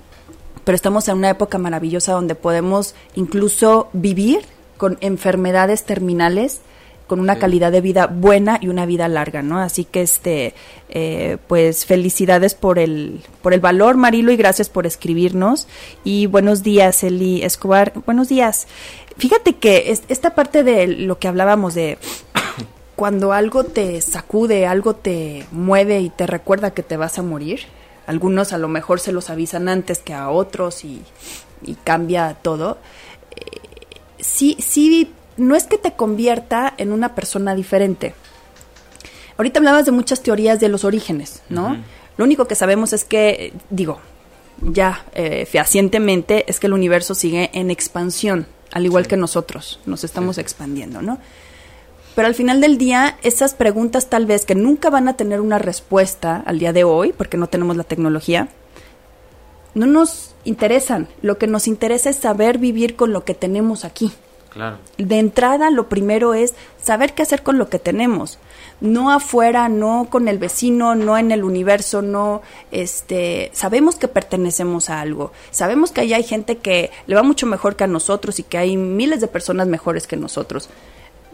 [0.65, 4.41] pero estamos en una época maravillosa donde podemos incluso vivir
[4.77, 6.61] con enfermedades terminales
[7.07, 9.59] con una calidad de vida buena y una vida larga, ¿no?
[9.59, 10.55] Así que este,
[10.89, 15.69] eh, pues felicidades por el, por el valor, Marilo, y gracias por escribirnos.
[16.05, 17.93] Y buenos días, Eli Escobar.
[18.07, 18.67] Buenos días.
[19.19, 21.99] Fíjate que esta parte de lo que hablábamos de
[23.03, 27.63] cuando algo te sacude, algo te mueve y te recuerda que te vas a morir,
[28.07, 31.03] algunos a lo mejor se los avisan antes que a otros y,
[31.83, 32.79] cambia todo.
[33.35, 33.59] Eh,
[34.21, 38.15] sí, sí no es que te convierta en una persona diferente.
[39.37, 41.79] Ahorita hablabas de muchas teorías de los orígenes, ¿no?
[42.17, 43.99] Lo único que sabemos es que, digo,
[44.61, 50.05] ya eh, fehacientemente, es que el universo sigue en expansión, al igual que nosotros, nos
[50.05, 51.19] estamos expandiendo, ¿no?
[52.15, 55.59] Pero al final del día, esas preguntas tal vez que nunca van a tener una
[55.59, 58.49] respuesta al día de hoy, porque no tenemos la tecnología,
[59.75, 61.09] no nos interesan.
[61.23, 64.13] Lo que nos interesa es saber vivir con lo que tenemos aquí.
[64.99, 68.39] De entrada, lo primero es saber qué hacer con lo que tenemos.
[68.83, 74.91] No afuera, no con el vecino, no en el universo, no, este, sabemos que pertenecemos
[74.91, 75.33] a algo.
[75.51, 78.59] Sabemos que ahí hay gente que le va mucho mejor que a nosotros y que
[78.59, 80.69] hay miles de personas mejores que nosotros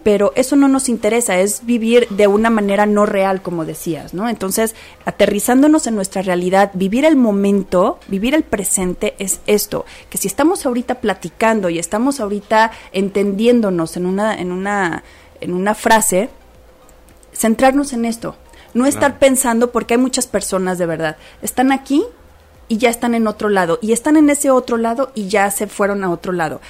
[0.09, 4.27] pero eso no nos interesa, es vivir de una manera no real, como decías, ¿no?
[4.31, 10.27] Entonces, aterrizándonos en nuestra realidad, vivir el momento, vivir el presente es esto, que si
[10.27, 15.05] estamos ahorita platicando y estamos ahorita entendiéndonos en una, en una,
[15.43, 16.31] en una frase,
[17.35, 18.35] centrarnos en esto,
[18.73, 22.03] no estar pensando, porque hay muchas personas de verdad, están aquí
[22.67, 25.67] y ya están en otro lado, y están en ese otro lado y ya se
[25.67, 26.63] fueron a otro lado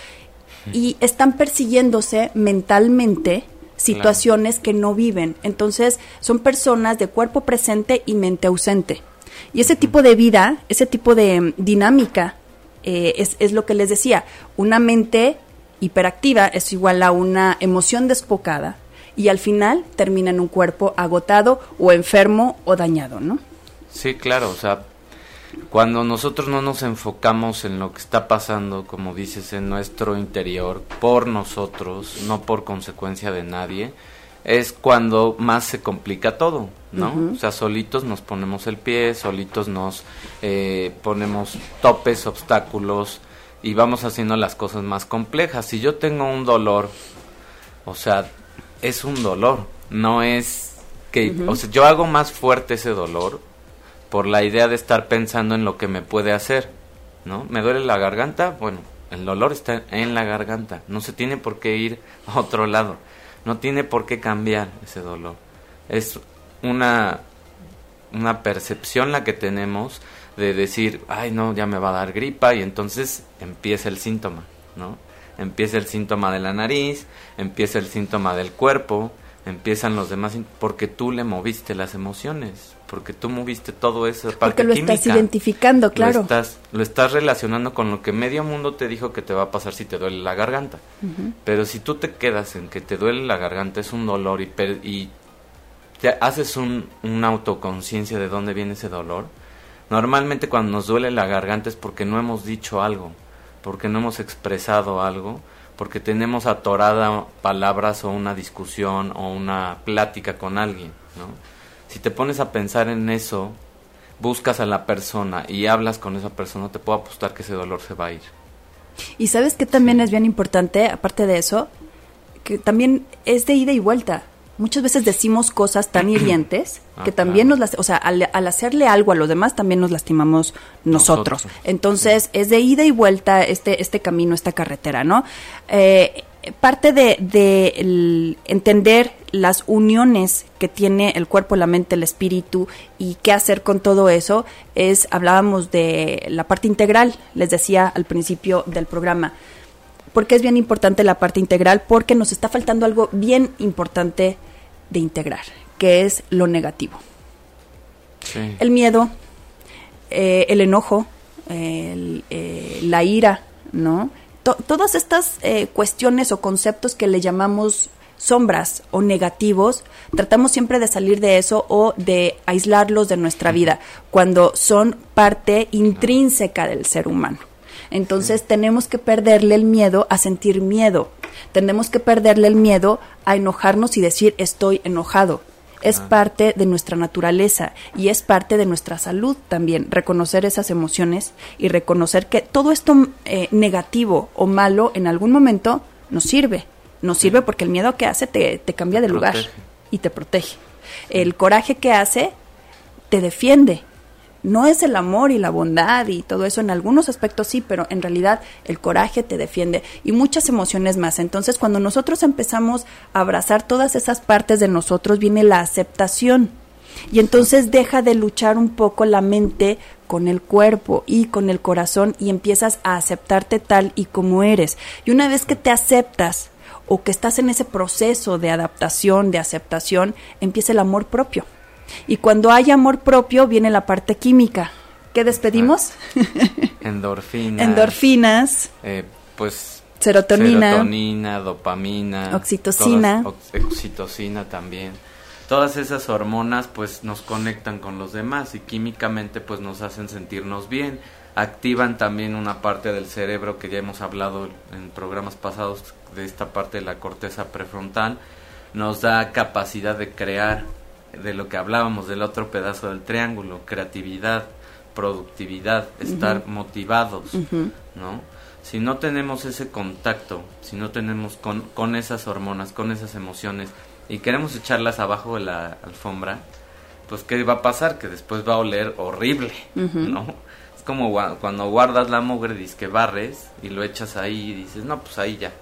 [0.73, 3.45] y están persiguiéndose mentalmente
[3.77, 5.37] situaciones que no viven.
[5.43, 9.03] Entonces, son personas de cuerpo presente y mente ausente.
[9.53, 12.35] Y ese tipo de vida, ese tipo de mm, dinámica,
[12.83, 14.25] eh, es, es lo que les decía.
[14.57, 15.37] Una mente
[15.81, 18.77] hiperactiva es igual a una emoción desbocada
[19.17, 23.39] y al final termina en un cuerpo agotado o enfermo o dañado, ¿no?
[23.91, 24.85] Sí, claro, o sea,
[25.71, 30.83] cuando nosotros no nos enfocamos en lo que está pasando, como dices, en nuestro interior,
[31.01, 33.93] por nosotros, no por consecuencia de nadie,
[34.45, 37.33] es cuando más se complica todo, ¿no?
[37.33, 40.05] O sea, solitos nos ponemos el pie, solitos nos
[40.43, 43.21] eh, ponemos topes, obstáculos
[43.63, 45.67] y vamos haciendo las cosas más complejas.
[45.67, 46.89] Si yo tengo un dolor,
[47.85, 48.31] o sea,
[48.81, 50.77] es un dolor, no es
[51.11, 53.41] que, o sea, yo hago más fuerte ese dolor
[54.11, 56.71] por la idea de estar pensando en lo que me puede hacer,
[57.25, 57.47] ¿no?
[57.49, 58.57] ¿Me duele la garganta?
[58.59, 58.79] Bueno,
[59.11, 62.97] el dolor está en la garganta, no se tiene por qué ir a otro lado,
[63.45, 65.37] no tiene por qué cambiar ese dolor.
[65.89, 66.19] Es
[66.63, 67.21] una,
[68.13, 70.01] una percepción la que tenemos
[70.37, 74.45] de decir, ay no, ya me va a dar gripa y entonces empieza el síntoma,
[74.77, 74.97] ¿no?
[75.37, 79.13] Empieza el síntoma de la nariz, empieza el síntoma del cuerpo,
[79.51, 84.65] empiezan los demás porque tú le moviste las emociones, porque tú moviste todo eso porque
[84.65, 86.15] lo estás identificando, claro.
[86.15, 89.45] Lo estás, lo estás relacionando con lo que medio mundo te dijo que te va
[89.45, 90.79] a pasar si te duele la garganta.
[91.45, 94.53] Pero si tú te quedas en que te duele la garganta, es un dolor y,
[94.83, 95.11] y
[96.01, 99.27] te haces un, una autoconciencia de dónde viene ese dolor,
[99.91, 103.13] normalmente cuando nos duele la garganta es porque no hemos dicho algo,
[103.63, 105.41] porque no hemos expresado algo
[105.79, 111.29] porque tenemos atorada palabras o una discusión o una plática con alguien, ¿no?
[111.87, 113.53] Si te pones a pensar en eso,
[114.19, 117.81] buscas a la persona y hablas con esa persona, te puedo apostar que ese dolor
[117.81, 118.21] se va a ir.
[119.19, 121.69] Y sabes que también es bien importante, aparte de eso,
[122.43, 124.25] que también es de ida y vuelta
[124.59, 128.87] muchas veces decimos cosas tan hirientes ah, que también nos las, o sea, al, hacerle
[128.87, 131.47] algo a los demás también nos lastimamos nosotros.
[131.65, 135.25] Entonces, es de ida y vuelta este, este camino, esta carretera, ¿no?
[135.69, 136.25] Eh,
[136.61, 143.33] parte de, entender las uniones que tiene el cuerpo, la mente, el espíritu y qué
[143.33, 148.87] hacer con todo eso es, hablábamos de la parte integral, les decía al principio del
[148.87, 149.35] programa.
[150.15, 151.83] porque es bien importante la parte integral?
[151.87, 154.39] Porque nos está faltando algo bien importante
[154.91, 155.45] de integrar,
[155.79, 156.99] que es lo negativo.
[158.59, 159.09] El miedo,
[160.11, 161.07] eh, el enojo,
[161.49, 164.11] eh, la ira, ¿no?
[164.55, 169.85] todas estas eh, cuestiones o conceptos que le llamamos sombras o negativos,
[170.17, 173.79] tratamos siempre de salir de eso o de aislarlos de nuestra vida,
[174.11, 177.39] cuando son parte intrínseca del ser humano.
[177.91, 181.11] Entonces tenemos que perderle el miedo a sentir miedo.
[181.53, 185.41] Tenemos que perderle el miedo a enojarnos y decir estoy enojado
[185.83, 191.33] es parte de nuestra naturaleza y es parte de nuestra salud también, reconocer esas emociones
[191.57, 196.65] y reconocer que todo esto eh, negativo o malo en algún momento nos sirve.
[197.01, 199.37] Nos sirve porque el miedo que hace te, te cambia de lugar
[199.91, 200.57] y te protege.
[201.11, 202.33] El coraje que hace
[203.09, 203.83] te defiende
[204.49, 207.87] no es el amor y la bondad y todo eso, en algunos aspectos sí, pero
[207.91, 211.19] en realidad el coraje te defiende y muchas emociones más.
[211.19, 216.51] Entonces, cuando nosotros empezamos a abrazar todas esas partes de nosotros, viene la aceptación.
[217.13, 221.61] Y entonces deja de luchar un poco la mente con el cuerpo y con el
[221.61, 224.79] corazón y empiezas a aceptarte tal y como eres.
[225.05, 226.51] Y una vez que te aceptas
[226.89, 231.45] o que estás en ese proceso de adaptación, de aceptación, empieza el amor propio
[232.07, 234.73] y cuando hay amor propio viene la parte química.
[235.13, 235.93] ¿Qué despedimos?
[236.81, 237.63] Endorfinas.
[237.69, 238.71] Endorfinas.
[238.83, 239.05] Eh,
[239.37, 240.71] pues serotonina.
[240.71, 242.37] Serotonina, dopamina.
[242.37, 243.25] Oxitocina.
[243.25, 244.93] oxitocina también.
[245.49, 250.69] Todas esas hormonas pues nos conectan con los demás y químicamente pues nos hacen sentirnos
[250.69, 251.01] bien.
[251.35, 256.53] Activan también una parte del cerebro que ya hemos hablado en programas pasados de esta
[256.53, 258.19] parte de la corteza prefrontal.
[258.75, 260.65] Nos da capacidad de crear
[261.23, 264.45] de lo que hablábamos del otro pedazo del triángulo, creatividad,
[264.95, 267.33] productividad, estar motivados,
[267.95, 268.21] ¿no?
[268.63, 273.71] Si no tenemos ese contacto, si no tenemos con, con esas hormonas, con esas emociones
[274.09, 276.41] y queremos echarlas abajo de la alfombra,
[277.09, 277.99] pues ¿qué va a pasar?
[277.99, 280.27] Que después va a oler horrible, ¿no?
[280.77, 284.85] Es como cuando guardas la mugre, dices que barres y lo echas ahí y dices,
[284.85, 285.53] no, pues ahí ya,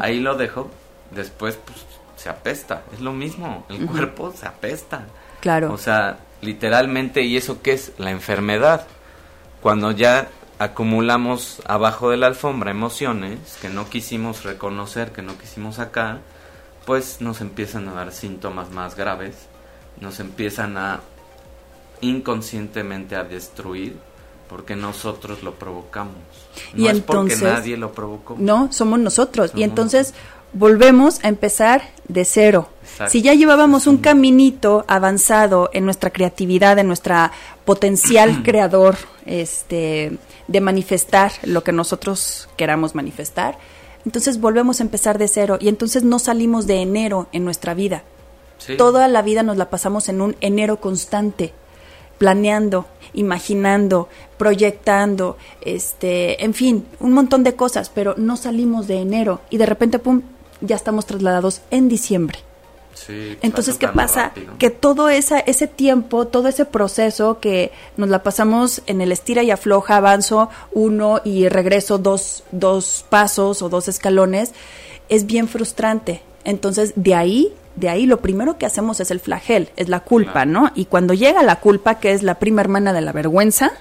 [0.00, 0.70] ahí lo dejo,
[1.10, 1.78] después pues
[2.24, 5.04] se apesta, es lo mismo, el cuerpo se apesta.
[5.42, 5.70] Claro.
[5.74, 7.92] O sea, literalmente, ¿y eso qué es?
[7.98, 8.86] La enfermedad.
[9.60, 15.74] Cuando ya acumulamos abajo de la alfombra emociones que no quisimos reconocer, que no quisimos
[15.74, 16.20] sacar,
[16.86, 19.36] pues nos empiezan a dar síntomas más graves,
[20.00, 21.00] nos empiezan a
[22.00, 23.98] inconscientemente a destruir
[24.48, 26.16] porque nosotros lo provocamos.
[26.72, 28.36] No y es porque nadie lo provocó.
[28.38, 29.52] No, somos nosotros.
[29.54, 30.14] y entonces
[30.54, 32.68] volvemos a empezar de cero.
[33.08, 37.32] Si ya llevábamos un caminito avanzado en nuestra creatividad, en nuestra
[37.64, 43.58] potencial creador, este, de manifestar lo que nosotros queramos manifestar,
[44.04, 48.04] entonces volvemos a empezar de cero y entonces no salimos de enero en nuestra vida.
[48.78, 51.52] Toda la vida nos la pasamos en un enero constante,
[52.18, 59.40] planeando, imaginando, proyectando, este, en fin, un montón de cosas, pero no salimos de enero
[59.50, 60.22] y de repente, pum,
[60.64, 62.38] ya estamos trasladados en diciembre.
[63.42, 64.32] Entonces, ¿qué pasa?
[64.58, 69.42] Que todo esa, ese tiempo, todo ese proceso que nos la pasamos en el estira
[69.42, 74.52] y afloja, avanzo uno y regreso dos, dos pasos o dos escalones,
[75.08, 76.22] es bien frustrante.
[76.44, 80.44] Entonces, de ahí, de ahí lo primero que hacemos es el flagel, es la culpa,
[80.46, 80.70] ¿no?
[80.74, 83.72] Y cuando llega la culpa, que es la prima hermana de la vergüenza,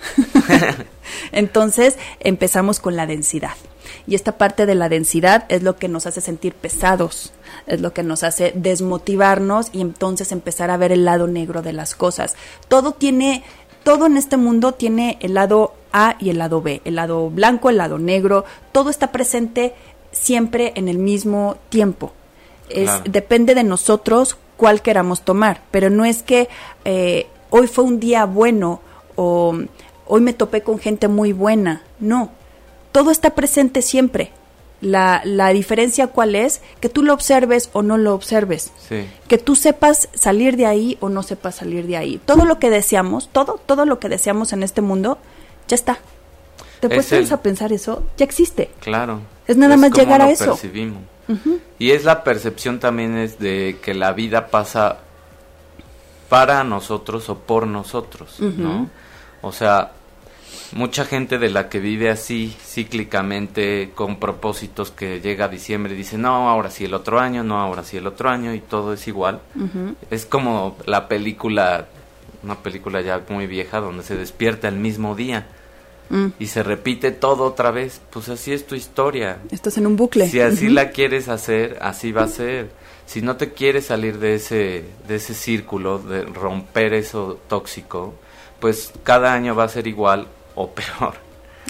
[1.32, 3.54] entonces empezamos con la densidad.
[4.08, 7.34] Y esta parte de la densidad es lo que nos hace sentir pesados,
[7.67, 11.74] es lo que nos hace desmotivarnos y entonces empezar a ver el lado negro de
[11.74, 12.36] las cosas.
[12.67, 13.43] Todo tiene,
[13.84, 17.69] todo en este mundo tiene el lado A y el lado B, el lado blanco,
[17.69, 19.74] el lado negro, todo está presente
[20.12, 22.13] siempre en el mismo tiempo.
[22.69, 26.48] Es, Depende de nosotros cuál queramos tomar, pero no es que
[26.86, 28.82] eh, hoy fue un día bueno
[29.15, 29.56] o
[30.08, 32.32] hoy me topé con gente muy buena, no,
[32.93, 34.32] todo está presente siempre.
[34.79, 38.71] La, la, diferencia cuál es, que tú lo observes o no lo observes.
[39.29, 42.19] Que tú sepas salir de ahí o no sepas salir de ahí.
[42.25, 45.17] Todo lo que deseamos, todo, todo lo que deseamos en este mundo,
[45.69, 45.99] ya está.
[46.82, 48.03] ¿Te puedes a pensar eso?
[48.17, 48.71] Ya existe.
[48.82, 49.21] Claro.
[49.47, 50.51] Es nada más llegar a eso.
[50.51, 51.01] Percibimos.
[51.79, 54.97] Y es la percepción también es de que la vida pasa
[56.27, 58.89] para nosotros o por nosotros, ¿no?
[59.41, 59.91] O sea,
[60.74, 65.98] mucha gente de la que vive así cíclicamente con propósitos que llega a diciembre y
[65.98, 68.94] dice no ahora sí el otro año no ahora sí el otro año y todo
[68.94, 69.42] es igual.
[70.10, 71.88] Es como la película
[72.44, 75.48] una película ya muy vieja donde se despierta el mismo día
[76.10, 76.28] mm.
[76.39, 78.02] y se repite todo otra vez.
[78.10, 79.38] Pues así es tu historia.
[79.52, 80.28] Estás en un bucle.
[80.28, 82.70] Si así la quieres hacer así va a ser.
[83.06, 88.16] Si no te quieres salir de ese de ese círculo de romper eso tóxico
[88.63, 91.16] pues cada año va a ser igual o peor.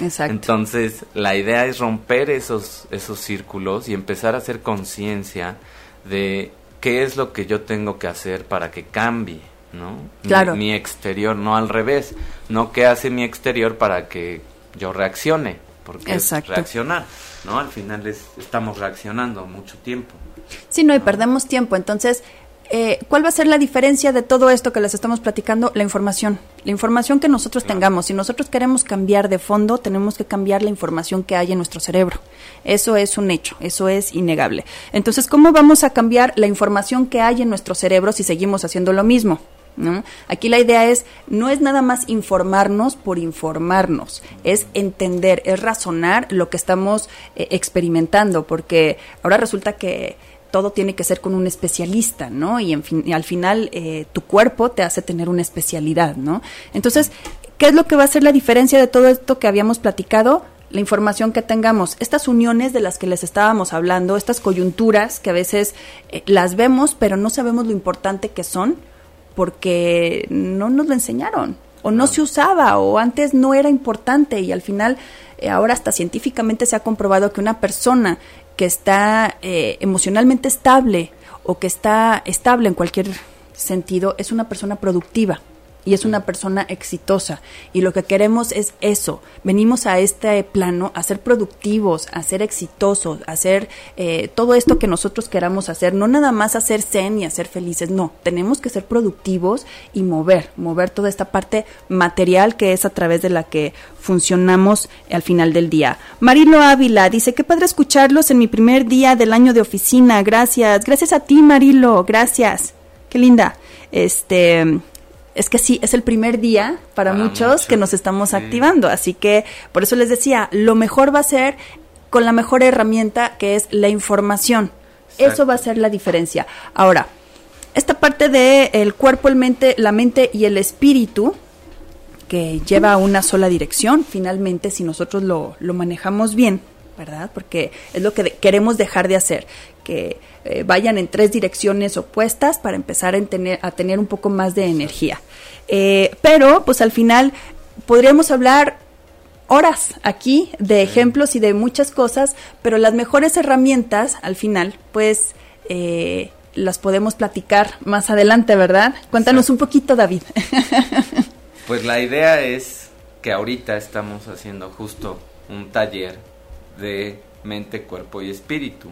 [0.01, 0.33] Exacto.
[0.33, 5.57] Entonces, la idea es romper esos, esos círculos y empezar a hacer conciencia
[6.05, 9.41] de qué es lo que yo tengo que hacer para que cambie,
[9.71, 9.97] ¿no?
[10.23, 10.55] Claro.
[10.55, 12.15] Mi, exterior, no al revés,
[12.49, 14.41] no qué hace mi exterior para que
[14.77, 17.05] yo reaccione, porque es reaccionar,
[17.45, 17.59] ¿no?
[17.59, 20.13] Al final es, estamos reaccionando mucho tiempo.
[20.69, 22.23] Sí, no, y perdemos tiempo, entonces
[22.75, 25.71] eh, ¿cuál va a ser la diferencia de todo esto que les estamos platicando?
[25.75, 26.39] La información.
[26.65, 28.07] La información que nosotros tengamos.
[28.07, 31.79] Si nosotros queremos cambiar de fondo, tenemos que cambiar la información que hay en nuestro
[31.79, 32.19] cerebro.
[32.63, 34.65] Eso es un hecho, eso es innegable.
[34.91, 38.91] Entonces, ¿cómo vamos a cambiar la información que hay en nuestro cerebro si seguimos haciendo
[38.91, 39.39] lo mismo?
[40.27, 46.27] Aquí la idea es, no es nada más informarnos por informarnos, es entender, es razonar
[46.29, 50.15] lo que estamos eh, experimentando, porque ahora resulta que
[50.53, 52.59] todo tiene que ser con un especialista, ¿no?
[52.59, 56.43] Y, en fin, al final eh, tu cuerpo te hace tener una especialidad, ¿no?
[56.75, 57.11] Entonces,
[57.57, 60.45] ¿qué es lo que va a ser la diferencia de todo esto que habíamos platicado?
[60.69, 65.31] La información que tengamos, estas uniones de las que les estábamos hablando, estas coyunturas que
[65.31, 65.73] a veces
[66.09, 68.75] eh, las vemos, pero no sabemos lo importante que son
[69.33, 74.51] porque no nos lo enseñaron o no se usaba o antes no era importante y
[74.51, 74.97] al final
[75.39, 78.17] eh, ahora hasta científicamente se ha comprobado que una persona
[78.55, 81.11] que está eh, emocionalmente estable
[81.43, 83.07] o que está estable en cualquier
[83.53, 85.41] sentido es una persona productiva
[85.85, 87.41] y es una persona exitosa.
[87.73, 89.21] Y lo que queremos es eso.
[89.43, 94.79] Venimos a este plano a ser productivos, a ser exitosos, a hacer eh, todo esto
[94.79, 95.93] que nosotros queramos hacer.
[95.93, 98.13] No nada más hacer zen y hacer felices, no.
[98.23, 103.21] Tenemos que ser productivos y mover, mover toda esta parte material que es a través
[103.21, 105.97] de la que funcionamos al final del día.
[106.19, 110.21] Marilo Ávila dice, qué padre escucharlos en mi primer día del año de oficina.
[110.23, 110.85] Gracias.
[110.85, 112.03] Gracias a ti, Marilo.
[112.03, 112.73] Gracias.
[113.09, 113.55] Qué linda.
[113.91, 114.79] Este,
[115.35, 118.87] es que sí, es el primer día para, muchos, que nos estamos activando.
[118.87, 121.55] Así que por eso les decía, lo mejor va a ser
[122.09, 124.71] con la mejor herramienta que es la información.
[125.17, 126.47] Eso va a ser la diferencia.
[126.73, 127.07] Ahora,
[127.75, 131.35] esta parte de el cuerpo, el mente, la mente y el espíritu,
[132.27, 136.61] que lleva a una sola dirección, finalmente, si nosotros lo, lo manejamos bien,
[136.97, 137.29] ¿verdad?
[137.33, 139.47] Porque es lo que queremos dejar de hacer,
[139.83, 144.29] que eh, vayan en tres direcciones opuestas para empezar a tener, a tener un poco
[144.29, 145.21] más de energía.
[145.67, 147.33] Eh, pero, pues al final,
[147.85, 148.77] podríamos hablar
[149.47, 155.35] horas aquí de ejemplos y de muchas cosas, pero las mejores herramientas, al final, pues...
[155.69, 158.93] Eh, las podemos platicar más adelante, ¿verdad?
[159.09, 160.21] Cuéntanos un poquito, David.
[161.67, 162.89] pues la idea es
[163.23, 165.19] que ahorita estamos haciendo justo
[165.49, 166.19] un taller
[166.77, 168.89] de mente, cuerpo y espíritu.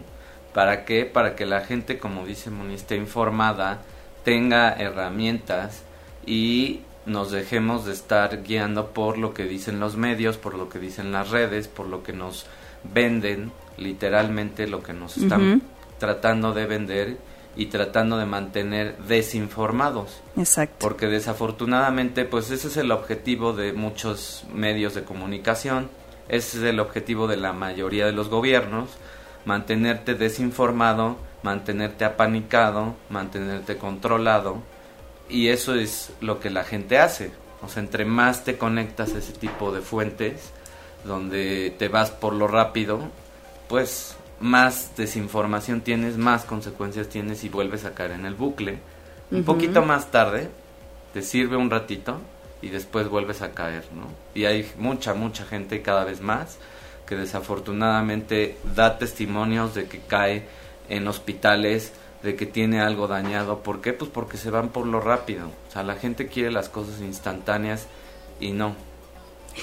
[0.54, 1.04] ¿Para qué?
[1.04, 3.80] Para que la gente, como dice Moni, esté informada,
[4.24, 5.82] tenga herramientas
[6.26, 10.78] y nos dejemos de estar guiando por lo que dicen los medios, por lo que
[10.78, 12.46] dicen las redes, por lo que nos
[12.84, 15.62] venden, literalmente lo que nos están
[15.98, 17.16] tratando de vender
[17.56, 20.20] y tratando de mantener desinformados.
[20.36, 20.76] Exacto.
[20.78, 25.88] Porque desafortunadamente, pues ese es el objetivo de muchos medios de comunicación,
[26.28, 28.90] ese es el objetivo de la mayoría de los gobiernos,
[29.44, 34.62] mantenerte desinformado, mantenerte apanicado, mantenerte controlado
[35.28, 37.32] y eso es lo que la gente hace.
[37.62, 40.52] O sea, entre más te conectas a ese tipo de fuentes
[41.04, 43.00] donde te vas por lo rápido,
[43.68, 48.78] pues más desinformación tienes, más consecuencias tienes y vuelves a caer en el bucle.
[49.30, 50.50] Un poquito más tarde
[51.14, 52.20] te sirve un ratito
[52.60, 54.08] y después vuelves a caer, ¿no?
[54.34, 56.58] Y hay mucha, mucha gente cada vez más
[57.12, 60.44] que desafortunadamente da testimonios de que cae
[60.88, 63.58] en hospitales, de que tiene algo dañado.
[63.58, 63.92] ¿Por qué?
[63.92, 65.48] Pues porque se van por lo rápido.
[65.68, 67.86] O sea, la gente quiere las cosas instantáneas
[68.40, 68.74] y no.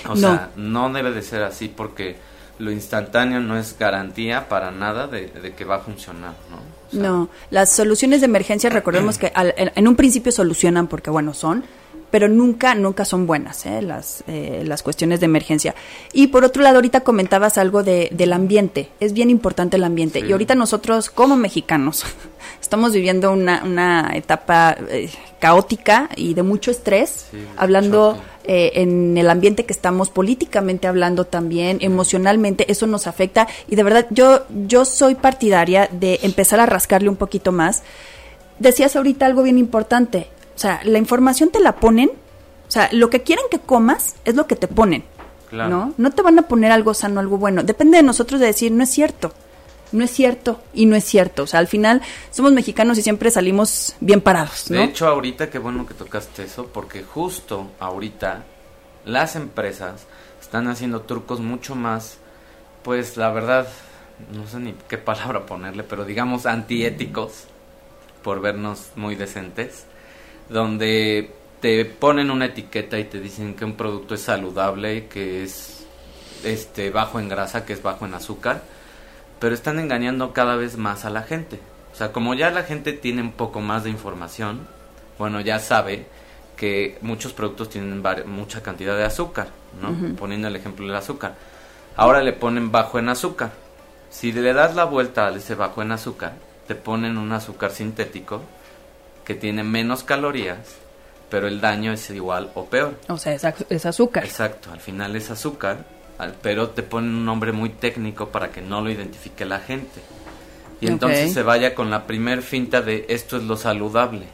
[0.07, 2.17] O sea, no debe de ser así porque
[2.59, 6.99] lo instantáneo no es garantía para nada de, que va a funcionar, ¿no?
[7.01, 11.63] no, las soluciones de emergencia, recordemos que en un principio solucionan porque, bueno, son,
[12.11, 13.81] pero nunca, nunca son buenas ¿eh?
[13.81, 15.75] las, eh, las cuestiones de emergencia.
[16.13, 20.19] Y por otro lado, ahorita comentabas algo de, del ambiente, es bien importante el ambiente.
[20.19, 22.03] Y ahorita nosotros, como mexicanos,
[22.61, 28.17] estamos viviendo una, una etapa eh, caótica y de mucho estrés, hablando
[28.51, 33.47] eh, en el ambiente que estamos, políticamente hablando también, emocionalmente, eso nos afecta.
[33.67, 37.83] Y de verdad, yo, yo soy partidaria de empezar a rascarle un poquito más.
[38.57, 40.29] Decías ahorita algo bien importante,
[40.59, 42.09] o sea, la información te la ponen,
[42.67, 45.05] o sea, lo que quieren que comas es lo que te ponen.
[45.53, 45.93] ¿No?
[45.97, 47.63] No te van a poner algo sano, algo bueno.
[47.63, 49.31] Depende de nosotros de decir, no es cierto.
[49.93, 51.43] No es cierto y no es cierto.
[51.43, 54.69] O sea, al final somos mexicanos y siempre salimos bien parados.
[54.69, 54.79] ¿no?
[54.79, 58.43] De hecho, ahorita qué bueno que tocaste eso, porque justo ahorita
[59.05, 60.07] las empresas
[60.41, 62.17] están haciendo trucos mucho más,
[62.83, 63.69] pues la verdad,
[64.33, 67.45] no sé ni qué palabra ponerle, pero digamos antiéticos,
[68.23, 69.85] por vernos muy decentes
[70.49, 71.31] donde
[71.61, 75.85] te ponen una etiqueta y te dicen que un producto es saludable, que es
[76.43, 78.61] este bajo en grasa, que es bajo en azúcar,
[79.39, 81.59] pero están engañando cada vez más a la gente.
[81.93, 84.67] O sea, como ya la gente tiene un poco más de información,
[85.17, 86.05] bueno, ya sabe
[86.55, 89.47] que muchos productos tienen mucha cantidad de azúcar,
[89.81, 90.15] ¿no?
[90.15, 91.35] Poniendo el ejemplo del azúcar.
[91.95, 93.51] Ahora le ponen bajo en azúcar.
[94.09, 96.33] Si le das la vuelta a ese bajo en azúcar,
[96.67, 98.41] te ponen un azúcar sintético
[99.29, 100.57] que tiene menos calorías,
[101.29, 102.95] pero el daño es igual o peor.
[103.09, 104.25] O sea, es, azúcar.
[104.25, 105.85] Exacto, al final es azúcar,
[106.41, 110.01] pero te ponen un nombre muy técnico para que no lo identifique la gente.
[110.81, 114.25] Y entonces se vaya con la primer finta de esto es lo saludable,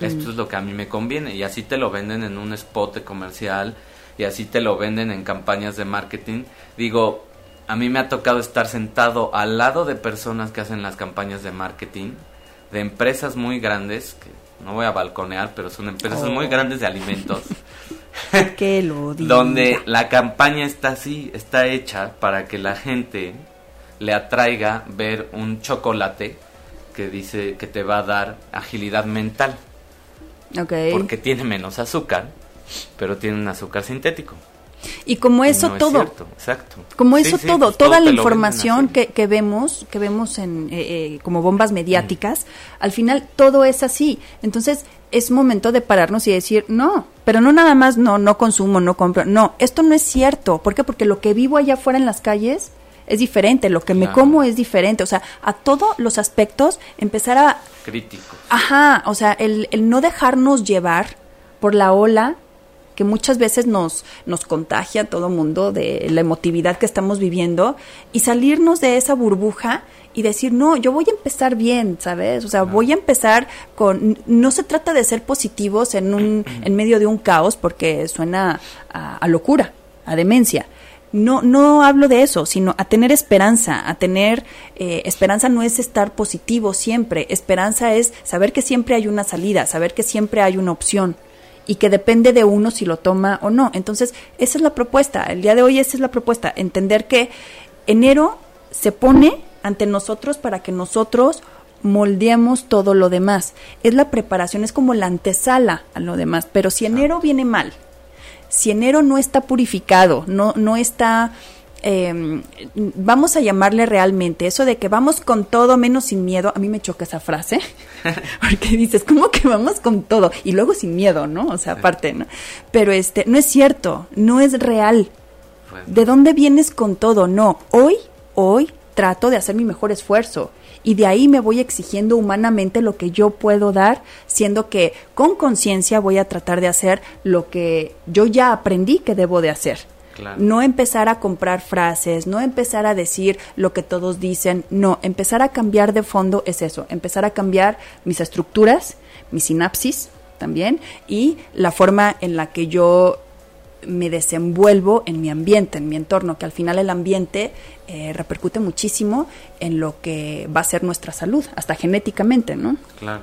[0.00, 1.36] esto es lo que a mí me conviene.
[1.36, 3.76] Y así te lo venden en un spot comercial
[4.18, 6.42] y así te lo venden en campañas de marketing.
[6.76, 7.24] Digo,
[7.68, 11.44] a mí me ha tocado estar sentado al lado de personas que hacen las campañas
[11.44, 12.14] de marketing
[12.74, 14.30] de empresas muy grandes, que
[14.64, 16.48] no voy a balconear, pero son empresas muy oh.
[16.50, 17.42] grandes de alimentos.
[18.56, 23.34] que lo donde la campaña está así, está hecha para que la gente
[24.00, 26.36] le atraiga ver un chocolate
[26.96, 29.54] que dice que te va a dar agilidad mental.
[30.60, 30.90] Okay.
[30.90, 32.26] Porque tiene menos azúcar,
[32.98, 34.34] pero tiene un azúcar sintético.
[35.04, 36.76] Y como eso todo, exacto.
[36.96, 41.18] como eso todo, pues toda la información que, que, vemos, que vemos en eh, eh,
[41.22, 42.46] como bombas mediáticas,
[42.80, 44.18] al final todo es así.
[44.42, 48.80] Entonces es momento de pararnos y decir no, pero no nada más no, no consumo,
[48.80, 50.58] no compro, no, esto no es cierto.
[50.58, 50.84] ¿Por qué?
[50.84, 52.72] Porque lo que vivo allá afuera en las calles
[53.06, 57.36] es diferente, lo que me como es diferente, o sea, a todos los aspectos empezar
[57.38, 58.36] a crítico.
[58.48, 61.16] Ajá, o sea, el, el no dejarnos llevar
[61.60, 62.36] por la ola
[62.94, 67.76] que muchas veces nos, nos contagia a todo mundo de la emotividad que estamos viviendo
[68.12, 69.84] y salirnos de esa burbuja
[70.14, 72.44] y decir, no, yo voy a empezar bien, ¿sabes?
[72.44, 76.76] O sea, voy a empezar con, no se trata de ser positivos en, un, en
[76.76, 78.60] medio de un caos porque suena
[78.92, 79.72] a, locura,
[80.06, 80.66] a demencia.
[81.10, 84.44] No, no hablo de eso, sino a tener esperanza, a tener
[84.76, 89.66] eh, esperanza no es estar positivo siempre, esperanza es saber que siempre hay una salida,
[89.66, 91.16] saber que siempre hay una opción
[91.66, 93.70] y que depende de uno si lo toma o no.
[93.74, 95.24] Entonces, esa es la propuesta.
[95.24, 96.52] El día de hoy esa es la propuesta.
[96.54, 97.30] Entender que
[97.86, 98.38] enero
[98.70, 101.42] se pone ante nosotros para que nosotros
[101.82, 103.54] moldeemos todo lo demás.
[103.82, 106.48] Es la preparación, es como la antesala a lo demás.
[106.50, 107.72] Pero si enero viene mal,
[108.48, 111.32] si enero no está purificado, no, no está
[111.86, 112.40] eh,
[112.74, 116.70] vamos a llamarle realmente eso de que vamos con todo menos sin miedo, a mí
[116.70, 117.60] me choca esa frase,
[118.40, 120.32] porque dices, ¿cómo que vamos con todo?
[120.44, 121.46] Y luego sin miedo, ¿no?
[121.48, 122.24] O sea, aparte, ¿no?
[122.70, 125.10] Pero este, no es cierto, no es real.
[125.86, 127.26] ¿De dónde vienes con todo?
[127.26, 127.96] No, hoy,
[128.34, 130.52] hoy trato de hacer mi mejor esfuerzo
[130.84, 135.34] y de ahí me voy exigiendo humanamente lo que yo puedo dar, siendo que con
[135.34, 139.80] conciencia voy a tratar de hacer lo que yo ya aprendí que debo de hacer.
[140.38, 145.42] No empezar a comprar frases, no empezar a decir lo que todos dicen, no, empezar
[145.42, 148.96] a cambiar de fondo es eso, empezar a cambiar mis estructuras,
[149.30, 153.20] mi sinapsis también y la forma en la que yo
[153.86, 157.52] me desenvuelvo en mi ambiente, en mi entorno, que al final el ambiente
[157.86, 159.28] eh, repercute muchísimo
[159.60, 162.76] en lo que va a ser nuestra salud, hasta genéticamente, ¿no?
[162.98, 163.22] Claro.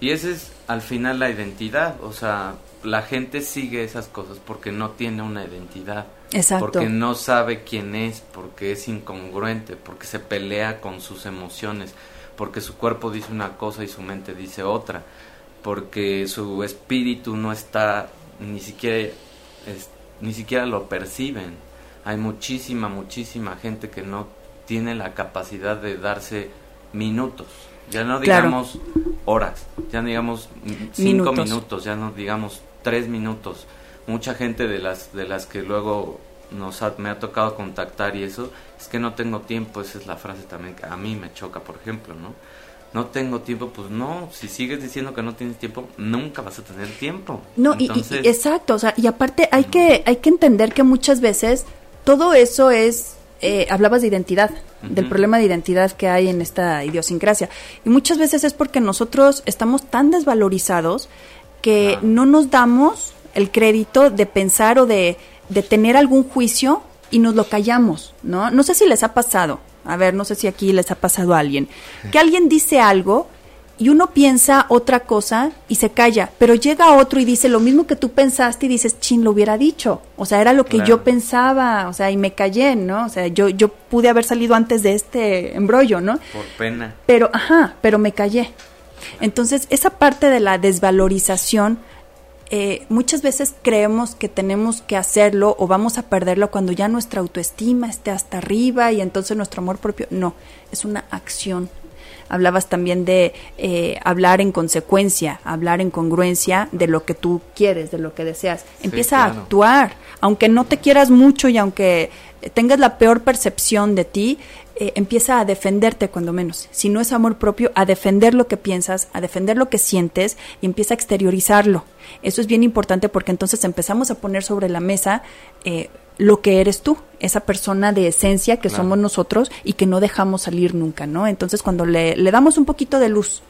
[0.00, 4.72] Y esa es al final la identidad, o sea, la gente sigue esas cosas porque
[4.72, 6.06] no tiene una identidad.
[6.32, 6.72] Exacto.
[6.72, 11.94] Porque no sabe quién es, porque es incongruente, porque se pelea con sus emociones,
[12.36, 15.02] porque su cuerpo dice una cosa y su mente dice otra,
[15.62, 18.08] porque su espíritu no está
[18.40, 19.12] ni siquiera
[20.20, 21.54] ni siquiera lo perciben.
[22.04, 24.26] Hay muchísima muchísima gente que no
[24.66, 26.50] tiene la capacidad de darse
[26.92, 27.46] minutos
[27.92, 28.78] ya no digamos
[29.24, 30.48] horas, ya no digamos
[30.92, 31.84] cinco minutos.
[31.84, 33.66] ya no digamos tres minutos.
[34.06, 36.20] Mucha gente de las, de las que luego
[36.52, 40.16] nos me ha tocado contactar y eso, es que no tengo tiempo, esa es la
[40.16, 42.34] frase también que a mí me choca, por ejemplo, ¿no?
[42.92, 46.62] No tengo tiempo, pues no, si sigues diciendo que no tienes tiempo, nunca vas a
[46.62, 47.40] tener tiempo.
[47.56, 47.90] No, y,
[48.22, 51.64] exacto, o sea, y aparte hay que, hay que entender que muchas veces
[52.04, 54.50] todo eso es, eh, hablabas de identidad,
[54.82, 57.48] del problema de identidad que hay en esta idiosincrasia,
[57.82, 61.08] y muchas veces es porque nosotros estamos tan desvalorizados
[61.62, 65.16] que no nos damos el crédito de pensar o de,
[65.48, 68.50] de tener algún juicio y nos lo callamos, ¿no?
[68.50, 71.34] No sé si les ha pasado, a ver, no sé si aquí les ha pasado
[71.34, 71.68] a alguien,
[72.10, 73.28] que alguien dice algo
[73.78, 77.86] y uno piensa otra cosa y se calla, pero llega otro y dice lo mismo
[77.86, 80.02] que tú pensaste y dices, chin, lo hubiera dicho.
[80.16, 83.06] O sea, era lo que yo pensaba, o sea, y me callé, ¿no?
[83.06, 86.20] O sea, yo, yo pude haber salido antes de este embrollo, ¿no?
[86.32, 86.94] Por pena.
[87.06, 88.52] Pero, ajá, pero me callé.
[89.20, 91.78] Entonces, esa parte de la desvalorización
[92.54, 97.22] eh, muchas veces creemos que tenemos que hacerlo o vamos a perderlo cuando ya nuestra
[97.22, 100.06] autoestima esté hasta arriba y entonces nuestro amor propio.
[100.10, 100.34] No,
[100.70, 101.70] es una acción.
[102.28, 107.90] Hablabas también de eh, hablar en consecuencia, hablar en congruencia de lo que tú quieres,
[107.90, 108.66] de lo que deseas.
[108.82, 112.10] Empieza a actuar, aunque no te quieras mucho y aunque
[112.50, 114.38] tengas la peor percepción de ti,
[114.76, 116.68] eh, empieza a defenderte cuando menos.
[116.70, 120.38] Si no es amor propio, a defender lo que piensas, a defender lo que sientes
[120.60, 121.84] y empieza a exteriorizarlo.
[122.22, 125.22] Eso es bien importante porque entonces empezamos a poner sobre la mesa
[125.64, 130.00] eh, lo que eres tú, esa persona de esencia que somos nosotros y que no
[130.00, 131.26] dejamos salir nunca, ¿no?
[131.26, 133.42] Entonces cuando le, damos un poquito de luz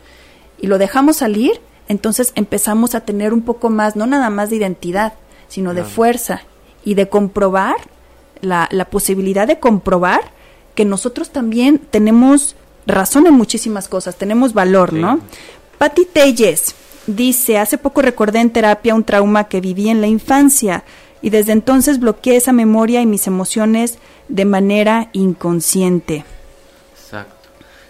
[0.60, 4.56] y lo dejamos salir, entonces empezamos a tener un poco más, no nada más de
[4.56, 5.14] identidad,
[5.48, 6.42] sino de fuerza
[6.84, 7.76] y de comprobar,
[8.40, 10.20] la, la posibilidad de comprobar
[10.74, 12.56] que nosotros también tenemos
[12.86, 15.20] razón en muchísimas cosas, tenemos valor, ¿no?
[15.78, 16.74] Patti Telles
[17.06, 20.84] dice, hace poco recordé en terapia un trauma que viví en la infancia
[21.20, 23.98] y desde entonces bloqueé esa memoria y mis emociones
[24.28, 26.24] de manera inconsciente.
[26.92, 27.34] Exacto.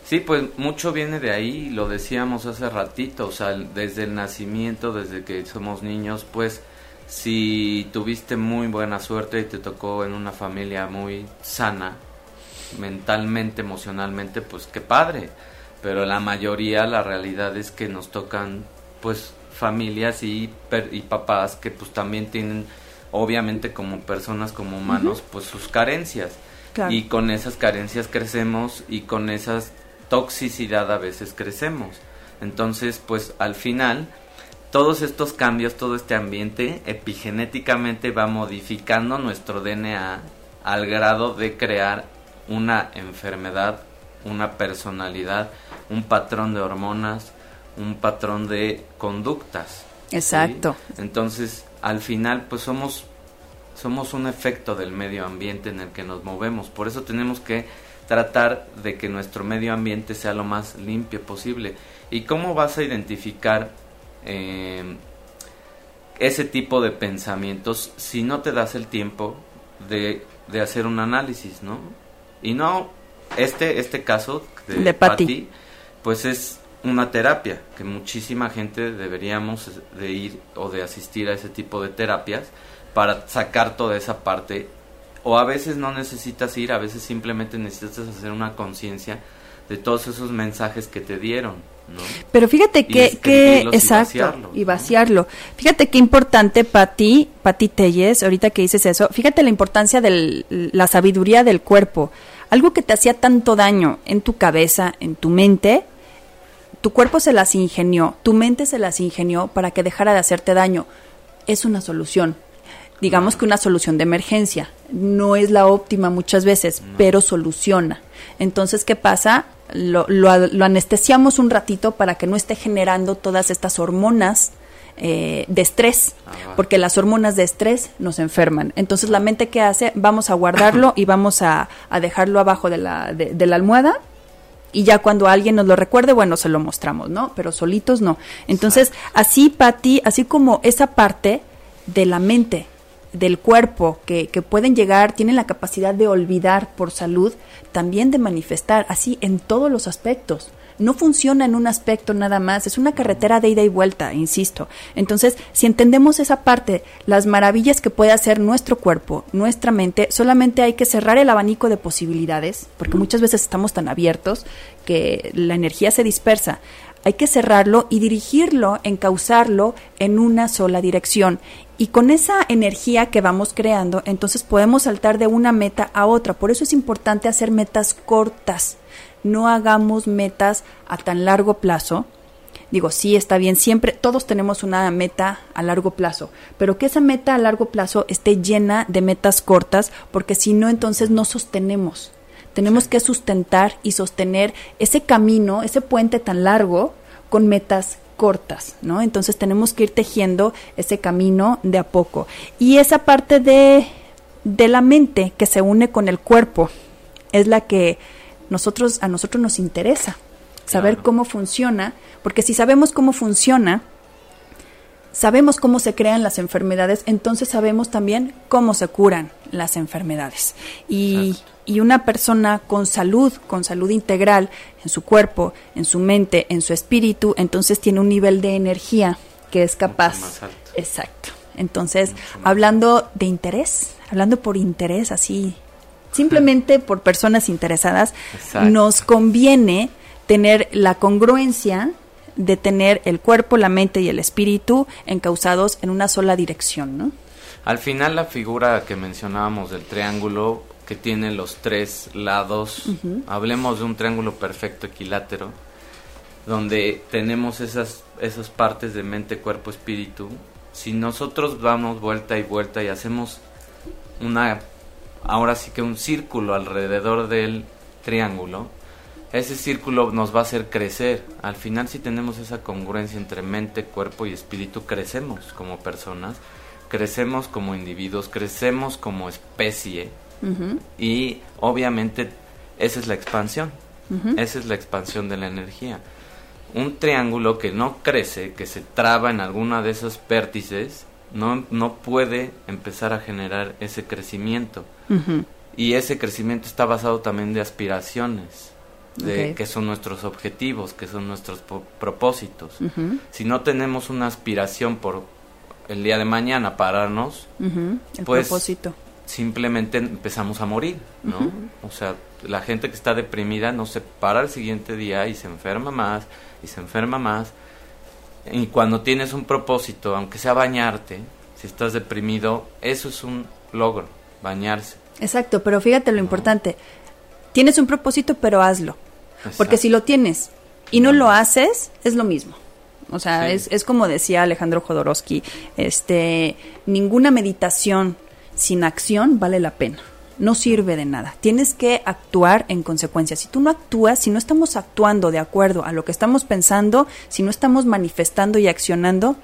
[0.05, 4.93] Sí, pues mucho viene de ahí, lo decíamos hace ratito, o sea, desde el nacimiento,
[4.93, 6.61] desde que somos niños, pues
[7.07, 11.97] si tuviste muy buena suerte y te tocó en una familia muy sana,
[12.79, 15.31] mentalmente, emocionalmente, pues qué padre.
[15.83, 18.65] Pero la mayoría, la realidad es que nos tocan,
[19.01, 20.51] pues, familias y,
[20.91, 22.67] y papás que pues también tienen,
[23.11, 26.33] obviamente como personas, como humanos, pues sus carencias.
[26.89, 29.61] Y con esas carencias crecemos y con esa
[30.09, 31.97] toxicidad a veces crecemos.
[32.41, 34.09] Entonces, pues al final,
[34.71, 40.23] todos estos cambios, todo este ambiente epigenéticamente va modificando nuestro DNA
[40.65, 42.07] al grado de crear
[42.49, 43.83] una enfermedad,
[44.25, 45.51] una personalidad,
[45.91, 47.33] un patrón de hormonas,
[47.77, 49.85] un patrón de conductas.
[50.11, 50.77] Exacto.
[50.99, 53.05] Entonces, al final, pues somos,
[53.75, 56.69] somos un efecto del medio ambiente en el que nos movemos.
[56.69, 57.67] Por eso tenemos que
[58.07, 61.77] tratar de que nuestro medio ambiente sea lo más limpio posible.
[62.11, 63.71] ¿Y cómo vas a identificar
[64.27, 64.97] eh,
[66.19, 69.37] ese tipo de pensamientos si no te das el tiempo
[69.89, 71.79] de, de hacer un análisis, ¿no?
[72.43, 72.91] Y no,
[73.37, 75.47] este, este caso de, de
[76.03, 81.49] pues es una terapia que muchísima gente deberíamos de ir o de asistir a ese
[81.49, 82.45] tipo de terapias
[82.95, 84.69] para sacar toda esa parte.
[85.25, 89.21] O a veces no necesitas ir, a veces simplemente necesitas hacer una conciencia
[89.69, 91.55] de todos esos mensajes que te dieron,
[91.89, 92.01] ¿no?
[92.33, 98.51] Pero fíjate que, que exacto, y vaciarlo, Fíjate qué importante para ti, Pati Telles, ahorita
[98.51, 102.11] que dices eso, fíjate la importancia de la sabiduría del cuerpo
[102.53, 105.85] algo que te hacía tanto daño en tu cabeza, en tu mente,
[106.83, 110.53] tu cuerpo se las ingenió, tu mente se las ingenió para que dejara de hacerte
[110.53, 110.85] daño.
[111.47, 112.37] Es una solución.
[113.01, 114.69] Digamos que una solución de emergencia.
[114.91, 118.03] No es la óptima muchas veces, pero soluciona.
[118.39, 119.47] Entonces, ¿qué pasa?
[119.73, 124.53] Lo, lo, anestesiamos un ratito para que no esté generando todas estas hormonas
[124.99, 128.73] eh, de estrés, ah, porque las hormonas de estrés nos enferman.
[128.77, 131.69] Entonces la mente que hace, vamos a guardarlo y vamos a,
[132.01, 133.95] dejarlo abajo de la, de, la almohada
[134.71, 137.33] y ya cuando alguien nos lo recuerde, bueno, se lo mostramos, ¿no?
[137.35, 138.19] Pero solitos no.
[138.49, 141.43] Entonces, así, Patti, así como esa parte
[141.87, 142.67] de la mente,
[143.13, 147.35] del cuerpo, que, que pueden llegar, tienen la capacidad de olvidar por salud,
[147.73, 152.67] también de manifestar, así en todos los aspectos no funciona en un aspecto nada más,
[152.67, 154.69] es una carretera de ida y vuelta, insisto.
[154.95, 160.63] Entonces, si entendemos esa parte, las maravillas que puede hacer nuestro cuerpo, nuestra mente, solamente
[160.63, 164.47] hay que cerrar el abanico de posibilidades, porque muchas veces estamos tan abiertos
[164.85, 166.61] que la energía se dispersa.
[167.05, 171.41] hay que cerrarlo y dirigirlo, encauzarlo en una sola dirección.
[171.79, 176.35] Y con esa energía que vamos creando, entonces podemos saltar de una meta a otra.
[176.35, 178.77] Por eso es importante hacer metas cortas.
[179.23, 182.05] No hagamos metas a tan largo plazo.
[182.71, 187.01] Digo, sí, está bien, siempre todos tenemos una meta a largo plazo, pero que esa
[187.01, 192.13] meta a largo plazo esté llena de metas cortas, porque si no, entonces no sostenemos.
[192.55, 196.95] Tenemos que sustentar y sostener ese camino, ese puente tan largo
[197.29, 199.03] con metas cortas, ¿no?
[199.03, 202.27] Entonces tenemos que ir tejiendo ese camino de a poco.
[202.59, 203.87] Y esa parte de,
[204.45, 206.71] de la mente que se une con el cuerpo
[207.33, 207.99] es la que
[208.53, 210.17] nosotros, a nosotros nos interesa
[210.67, 213.83] saber cómo funciona, porque si sabemos cómo funciona,
[215.13, 220.55] sabemos cómo se crean las enfermedades, entonces sabemos también cómo se curan las enfermedades.
[220.89, 221.37] Y,
[221.67, 224.51] y, una persona con salud, con salud integral
[224.83, 229.19] en su cuerpo, en su mente, en su espíritu, entonces tiene un nivel de energía
[229.51, 230.41] que es capaz.
[230.75, 231.31] Exacto.
[231.57, 232.13] Entonces,
[232.45, 235.55] hablando de interés, hablando por interés, así,
[236.13, 238.15] simplemente por personas interesadas,
[238.63, 239.91] nos conviene
[240.27, 241.91] tener la congruencia
[242.37, 247.13] de tener el cuerpo, la mente y el espíritu encausados en una sola dirección, ¿no?
[247.65, 252.91] Al final la figura que mencionábamos del triángulo que tiene los tres lados,
[253.27, 255.51] hablemos de un triángulo perfecto equilátero,
[256.47, 260.29] donde tenemos esas, esas partes de mente, cuerpo, espíritu.
[260.73, 263.39] Si nosotros vamos vuelta y vuelta y hacemos
[264.21, 264.61] una,
[265.25, 267.65] ahora sí que un círculo alrededor del
[268.05, 268.69] triángulo,
[269.33, 271.25] ese círculo nos va a hacer crecer.
[271.41, 276.37] Al final si tenemos esa congruencia entre mente, cuerpo y espíritu, crecemos como personas,
[276.89, 280.11] crecemos como individuos, crecemos como especie
[280.99, 282.31] y obviamente
[282.79, 283.73] esa es la expansión,
[284.37, 286.01] esa es la expansión de la energía.
[286.75, 291.95] Un triángulo que no crece, que se traba en alguna de esos vértices, no, no
[291.95, 294.85] puede empezar a generar ese crecimiento.
[295.77, 298.73] Y ese crecimiento está basado también de aspiraciones
[299.17, 301.63] de que son nuestros objetivos, que son nuestros
[302.01, 302.79] propósitos.
[303.31, 305.23] Si no tenemos una aspiración por
[305.89, 308.95] el día de mañana pararnos, el pues propósito.
[309.27, 311.51] simplemente empezamos a morir, ¿no?
[311.87, 312.15] O sea,
[312.47, 316.27] la gente que está deprimida no se para el siguiente día y se enferma más
[316.63, 317.53] y se enferma más.
[318.51, 321.21] Y cuando tienes un propósito, aunque sea bañarte,
[321.57, 324.07] si estás deprimido, eso es un logro,
[324.43, 324.97] bañarse.
[325.21, 326.77] Exacto, pero fíjate lo importante,
[327.53, 328.97] Tienes un propósito, pero hazlo.
[329.57, 330.51] Porque si lo tienes
[330.91, 332.55] y no lo haces, es lo mismo.
[333.11, 335.43] O sea, es, es como decía Alejandro Jodorowsky,
[335.77, 338.17] este, ninguna meditación
[338.55, 339.99] sin acción vale la pena.
[340.39, 341.35] No sirve de nada.
[341.41, 343.37] Tienes que actuar en consecuencia.
[343.37, 347.07] Si tú no actúas, si no estamos actuando de acuerdo a lo que estamos pensando,
[347.29, 349.37] si no estamos manifestando y accionando,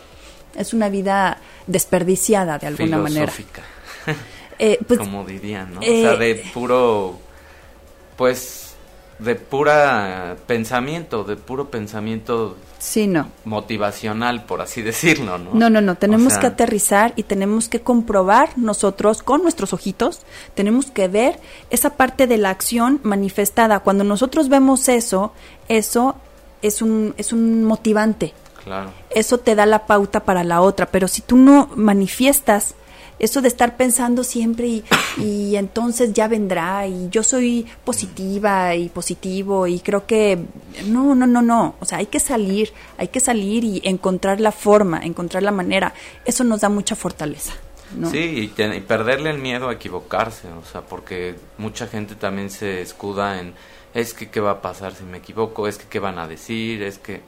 [0.57, 3.33] es una vida desperdiciada de alguna manera.
[4.61, 5.79] Eh, pues, como dirían, ¿no?
[5.79, 7.17] o sea, de eh, puro
[8.17, 8.68] pues
[9.19, 13.29] de pura pensamiento, de puro pensamiento sí, no.
[13.45, 15.51] motivacional, por así decirlo, ¿no?
[15.53, 20.21] No, no, no, tenemos que aterrizar y tenemos que comprobar nosotros con nuestros ojitos,
[20.55, 21.41] tenemos que ver
[21.71, 23.81] esa parte de la acción manifestada.
[23.81, 25.33] Cuando nosotros vemos eso,
[25.69, 26.17] eso
[26.63, 28.35] es un, es un motivante.
[28.63, 28.91] Claro.
[29.11, 32.75] Eso te da la pauta para la otra, pero si tú no manifiestas
[33.19, 34.83] eso de estar pensando siempre
[35.17, 40.39] y, entonces ya vendrá y yo soy positiva y positivo y creo que
[40.87, 44.53] no, no, no, no, o sea, hay que salir, hay que salir y encontrar la
[44.53, 45.95] forma, encontrar la manera,
[46.25, 47.53] eso nos da mucha fortaleza.
[47.97, 48.11] ¿no?
[48.11, 52.83] Sí, y, y perderle el miedo a equivocarse, o sea, porque mucha gente también se
[52.83, 53.55] escuda en,
[53.95, 56.83] es que qué va a pasar si me equivoco, es que qué van a decir,
[56.83, 57.23] es que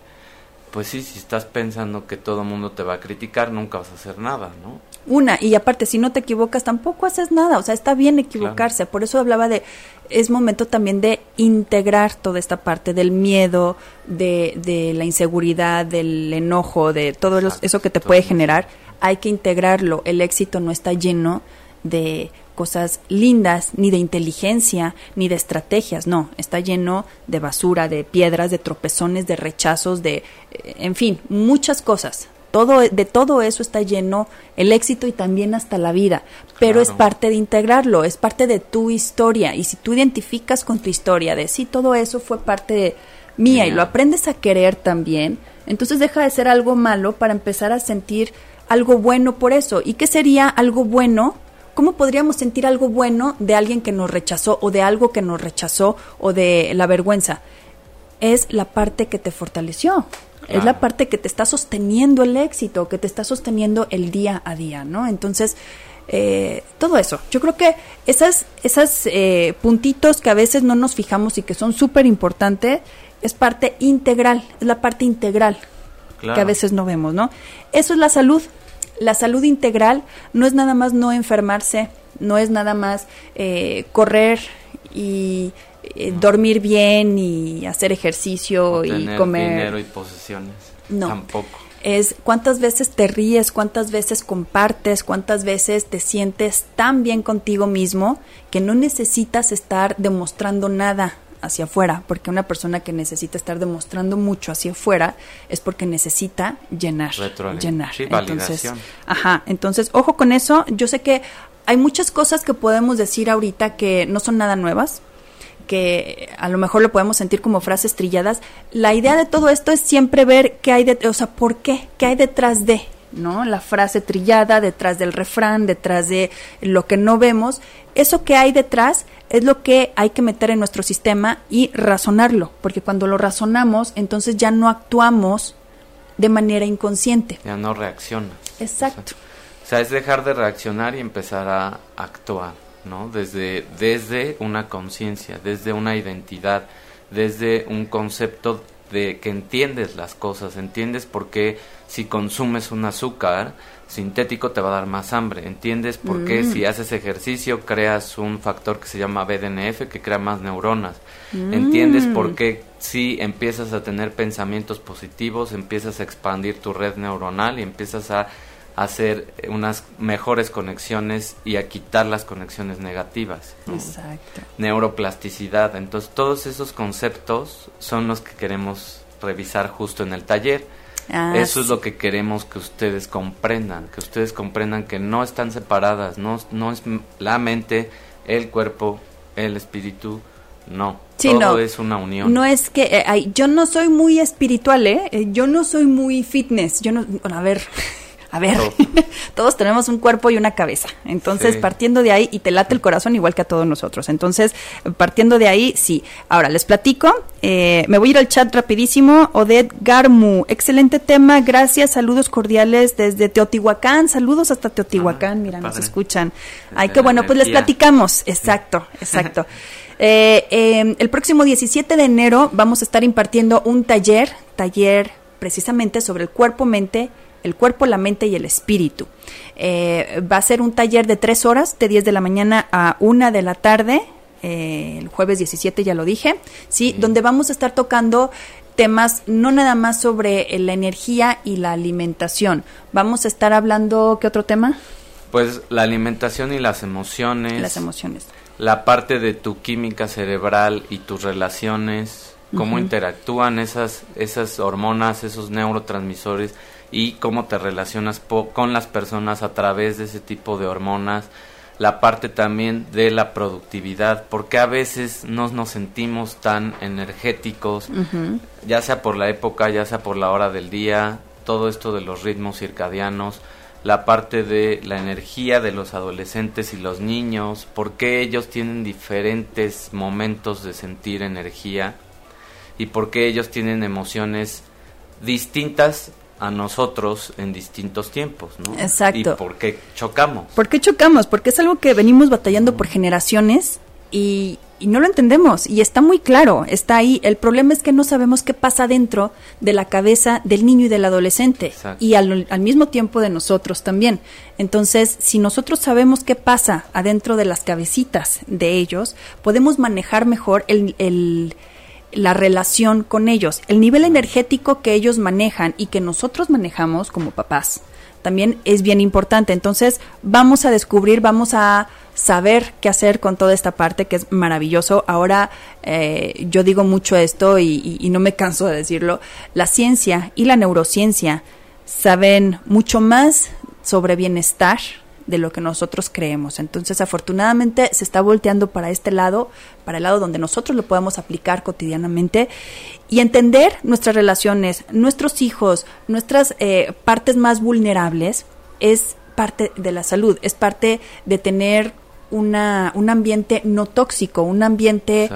[0.71, 3.91] pues sí, si estás pensando que todo el mundo te va a criticar, nunca vas
[3.91, 4.81] a hacer nada, ¿no?
[5.07, 8.85] Una, y aparte, si no te equivocas, tampoco haces nada, o sea, está bien equivocarse,
[8.87, 9.63] por eso hablaba de,
[10.11, 13.77] es momento también de integrar toda esta parte del miedo,
[14.07, 18.69] de, de la inseguridad, del enojo, de todo eso que te puede generar,
[19.01, 21.43] hay que integrarlo, el éxito no está lleno
[21.83, 28.05] de cosas lindas, ni de inteligencia, ni de estrategias, no, está lleno de basura, de
[28.05, 30.17] piedras, de tropezones, de rechazos, de,
[30.53, 32.29] eh, en fin, muchas cosas.
[32.51, 36.23] Todo, de todo eso está lleno el éxito y también hasta la vida,
[36.59, 40.81] pero es parte de integrarlo, es parte de tu historia y si tú identificas con
[40.81, 42.97] tu historia de sí, todo eso fue parte
[43.37, 47.73] mía y lo aprendes a querer también, entonces deja de ser algo malo para empezar
[47.73, 48.33] a sentir
[48.69, 49.81] algo bueno por eso.
[49.85, 51.37] ¿Y qué sería algo bueno?
[51.75, 55.41] ¿Cómo podríamos sentir algo bueno de alguien que nos rechazó o de algo que nos
[55.41, 57.41] rechazó o de la vergüenza?
[58.21, 60.07] es la parte que te fortaleció.
[60.51, 64.43] Es la parte que te está sosteniendo el éxito, que te está sosteniendo el día
[64.45, 65.07] a día, ¿no?
[65.07, 65.57] Entonces,
[66.09, 67.21] eh, todo eso.
[67.31, 67.77] Yo creo que
[68.07, 72.81] esas, esas eh, puntitos que a veces no nos fijamos y que son súper importantes,
[73.23, 75.57] es parte integral, es la parte integral
[76.21, 77.31] que a veces no vemos, ¿no?
[77.73, 78.43] Eso es la salud.
[78.99, 81.89] La salud integral no es nada más no enfermarse,
[82.19, 84.41] no es nada más eh, correr
[84.93, 85.53] y
[86.21, 90.55] dormir bien y hacer ejercicio y comer dinero y posesiones.
[90.89, 91.09] No.
[91.09, 97.23] Tampoco es cuántas veces te ríes, cuántas veces compartes, cuántas veces te sientes tan bien
[97.23, 98.21] contigo mismo
[98.51, 104.19] que no necesitas estar demostrando nada hacia afuera, porque una persona que necesita estar demostrando
[104.19, 105.17] mucho hacia afuera
[105.49, 107.15] es porque necesita llenar,
[107.59, 107.93] llenar.
[107.99, 108.71] entonces,
[109.07, 110.67] ajá, entonces ojo con eso.
[110.69, 111.23] Yo sé que
[111.65, 115.01] hay muchas cosas que podemos decir ahorita que no son nada nuevas,
[115.71, 118.41] que a lo mejor lo podemos sentir como frases trilladas,
[118.73, 121.87] la idea de todo esto es siempre ver qué hay de, o sea, ¿por qué?
[121.97, 122.83] ¿Qué hay detrás de?
[123.13, 123.45] ¿no?
[123.45, 127.61] La frase trillada, detrás del refrán, detrás de lo que no vemos,
[127.95, 132.51] eso que hay detrás es lo que hay que meter en nuestro sistema y razonarlo,
[132.63, 135.55] porque cuando lo razonamos, entonces ya no actuamos
[136.19, 137.39] de manera inconsciente.
[137.45, 138.33] Ya no reaccionas.
[138.59, 139.13] Exacto.
[139.65, 142.55] o sea, es dejar de reaccionar y empezar a actuar.
[142.85, 143.09] ¿No?
[143.09, 146.65] Desde, desde una conciencia, desde una identidad,
[147.11, 153.55] desde un concepto de que entiendes las cosas, entiendes por qué si consumes un azúcar
[153.87, 156.53] sintético te va a dar más hambre, entiendes por qué mm.
[156.53, 160.97] si haces ejercicio creas un factor que se llama BDNF que crea más neuronas,
[161.33, 161.53] mm.
[161.53, 167.59] entiendes por qué si empiezas a tener pensamientos positivos, empiezas a expandir tu red neuronal
[167.59, 168.29] y empiezas a
[168.81, 173.55] hacer unas mejores conexiones y a quitar las conexiones negativas.
[173.71, 174.41] Exacto.
[174.57, 175.77] Neuroplasticidad.
[175.77, 180.67] Entonces, todos esos conceptos son los que queremos revisar justo en el taller.
[181.11, 185.53] Ah, Eso es lo que queremos que ustedes comprendan, que ustedes comprendan que no están
[185.53, 186.83] separadas, no, no es
[187.19, 187.91] la mente,
[188.27, 188.99] el cuerpo,
[189.37, 190.23] el espíritu,
[190.71, 191.01] no.
[191.19, 192.33] todo es una unión.
[192.33, 195.03] No es que eh, yo no soy muy espiritual, ¿eh?
[195.13, 195.27] ¿eh?
[195.33, 196.81] Yo no soy muy fitness.
[196.81, 197.61] Yo no, a ver,
[198.33, 198.57] a ver,
[199.35, 200.89] todos tenemos un cuerpo y una cabeza.
[201.05, 204.09] Entonces, partiendo de ahí, y te late el corazón igual que a todos nosotros.
[204.09, 204.55] Entonces,
[204.97, 206.05] partiendo de ahí, sí.
[206.29, 207.13] Ahora, les platico.
[207.43, 209.31] Eh, me voy a ir al chat rapidísimo.
[209.33, 211.41] Odette Garmu, excelente tema.
[211.41, 214.09] Gracias, saludos cordiales desde Teotihuacán.
[214.09, 215.39] Saludos hasta Teotihuacán.
[215.39, 216.33] Ah, Mira, nos escuchan.
[216.75, 218.23] Ay, qué bueno, pues les platicamos.
[218.27, 219.47] Exacto, exacto.
[219.99, 226.01] Eh, em, el próximo 17 de enero vamos a estar impartiendo un taller, taller precisamente
[226.01, 227.11] sobre el cuerpo-mente
[227.43, 229.07] el cuerpo, la mente y el espíritu.
[229.57, 232.97] Eh, va a ser un taller de tres horas, de 10 de la mañana a
[233.01, 234.03] 1 de la tarde,
[234.43, 236.37] eh, el jueves 17 ya lo dije,
[236.69, 236.95] ¿sí?
[236.99, 238.31] Donde vamos a estar tocando
[238.75, 242.65] temas no nada más sobre la energía y la alimentación.
[242.93, 244.79] Vamos a estar hablando, ¿qué otro tema?
[245.31, 247.61] Pues la alimentación y las emociones.
[247.61, 248.27] Las emociones.
[248.57, 255.51] La parte de tu química cerebral y tus relaciones, cómo interactúan esas, esas hormonas, esos
[255.51, 256.55] neurotransmisores
[256.91, 258.21] y cómo te relacionas
[258.53, 261.29] con las personas a través de ese tipo de hormonas,
[261.79, 267.89] la parte también de la productividad, porque a veces no nos sentimos tan energéticos,
[268.67, 272.03] ya sea por la época, ya sea por la hora del día, todo esto de
[272.03, 273.41] los ritmos circadianos,
[273.83, 279.95] la parte de la energía de los adolescentes y los niños, porque ellos tienen diferentes
[279.95, 281.95] momentos de sentir energía
[282.77, 284.65] y porque ellos tienen emociones
[285.23, 288.73] distintas a nosotros en distintos tiempos, ¿no?
[288.81, 289.19] Exacto.
[289.19, 290.47] ¿Y por qué chocamos?
[290.55, 291.27] ¿Por qué chocamos?
[291.27, 293.79] Porque es algo que venimos batallando por generaciones
[294.11, 297.21] y, no lo entendemos y está muy claro, está ahí.
[297.23, 299.31] El problema es que no sabemos qué pasa dentro
[299.61, 303.83] de la cabeza del niño y del adolescente y al, al, mismo tiempo de nosotros
[303.83, 304.21] también.
[304.57, 310.65] Entonces, si nosotros sabemos qué pasa adentro de las cabecitas de ellos, podemos manejar mejor
[310.67, 311.55] el, el
[312.13, 317.31] la relación con ellos, el nivel energético que ellos manejan y que nosotros manejamos como
[317.31, 317.83] papás.
[318.23, 319.53] También es bien importante.
[319.53, 324.31] Entonces, vamos a descubrir, vamos a saber qué hacer con toda esta parte que es
[324.31, 325.05] maravilloso.
[325.07, 325.51] Ahora,
[325.83, 329.21] eh, yo digo mucho esto y, y no me canso de decirlo.
[329.55, 331.43] La ciencia y la neurociencia
[331.87, 333.51] saben mucho más
[333.83, 334.79] sobre bienestar,
[335.27, 336.59] de lo que nosotros creemos.
[336.59, 339.51] Entonces, afortunadamente, se está volteando para este lado,
[339.85, 342.49] para el lado donde nosotros lo podemos aplicar cotidianamente
[343.09, 348.47] y entender nuestras relaciones, nuestros hijos, nuestras eh, partes más vulnerables,
[348.81, 351.93] es parte de la salud, es parte de tener
[352.31, 355.31] una, un ambiente no tóxico, un ambiente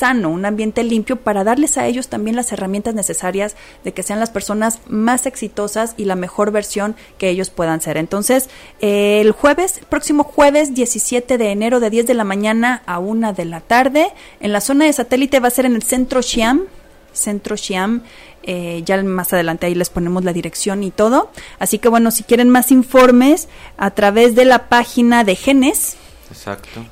[0.00, 4.18] sano, un ambiente limpio para darles a ellos también las herramientas necesarias de que sean
[4.18, 7.98] las personas más exitosas y la mejor versión que ellos puedan ser.
[7.98, 8.48] Entonces,
[8.80, 13.34] eh, el jueves, próximo jueves 17 de enero de 10 de la mañana a 1
[13.34, 14.08] de la tarde,
[14.40, 16.62] en la zona de satélite va a ser en el centro Xiam,
[17.12, 18.02] centro Xiam
[18.42, 21.30] eh, ya más adelante ahí les ponemos la dirección y todo.
[21.58, 25.96] Así que bueno, si quieren más informes a través de la página de Genes.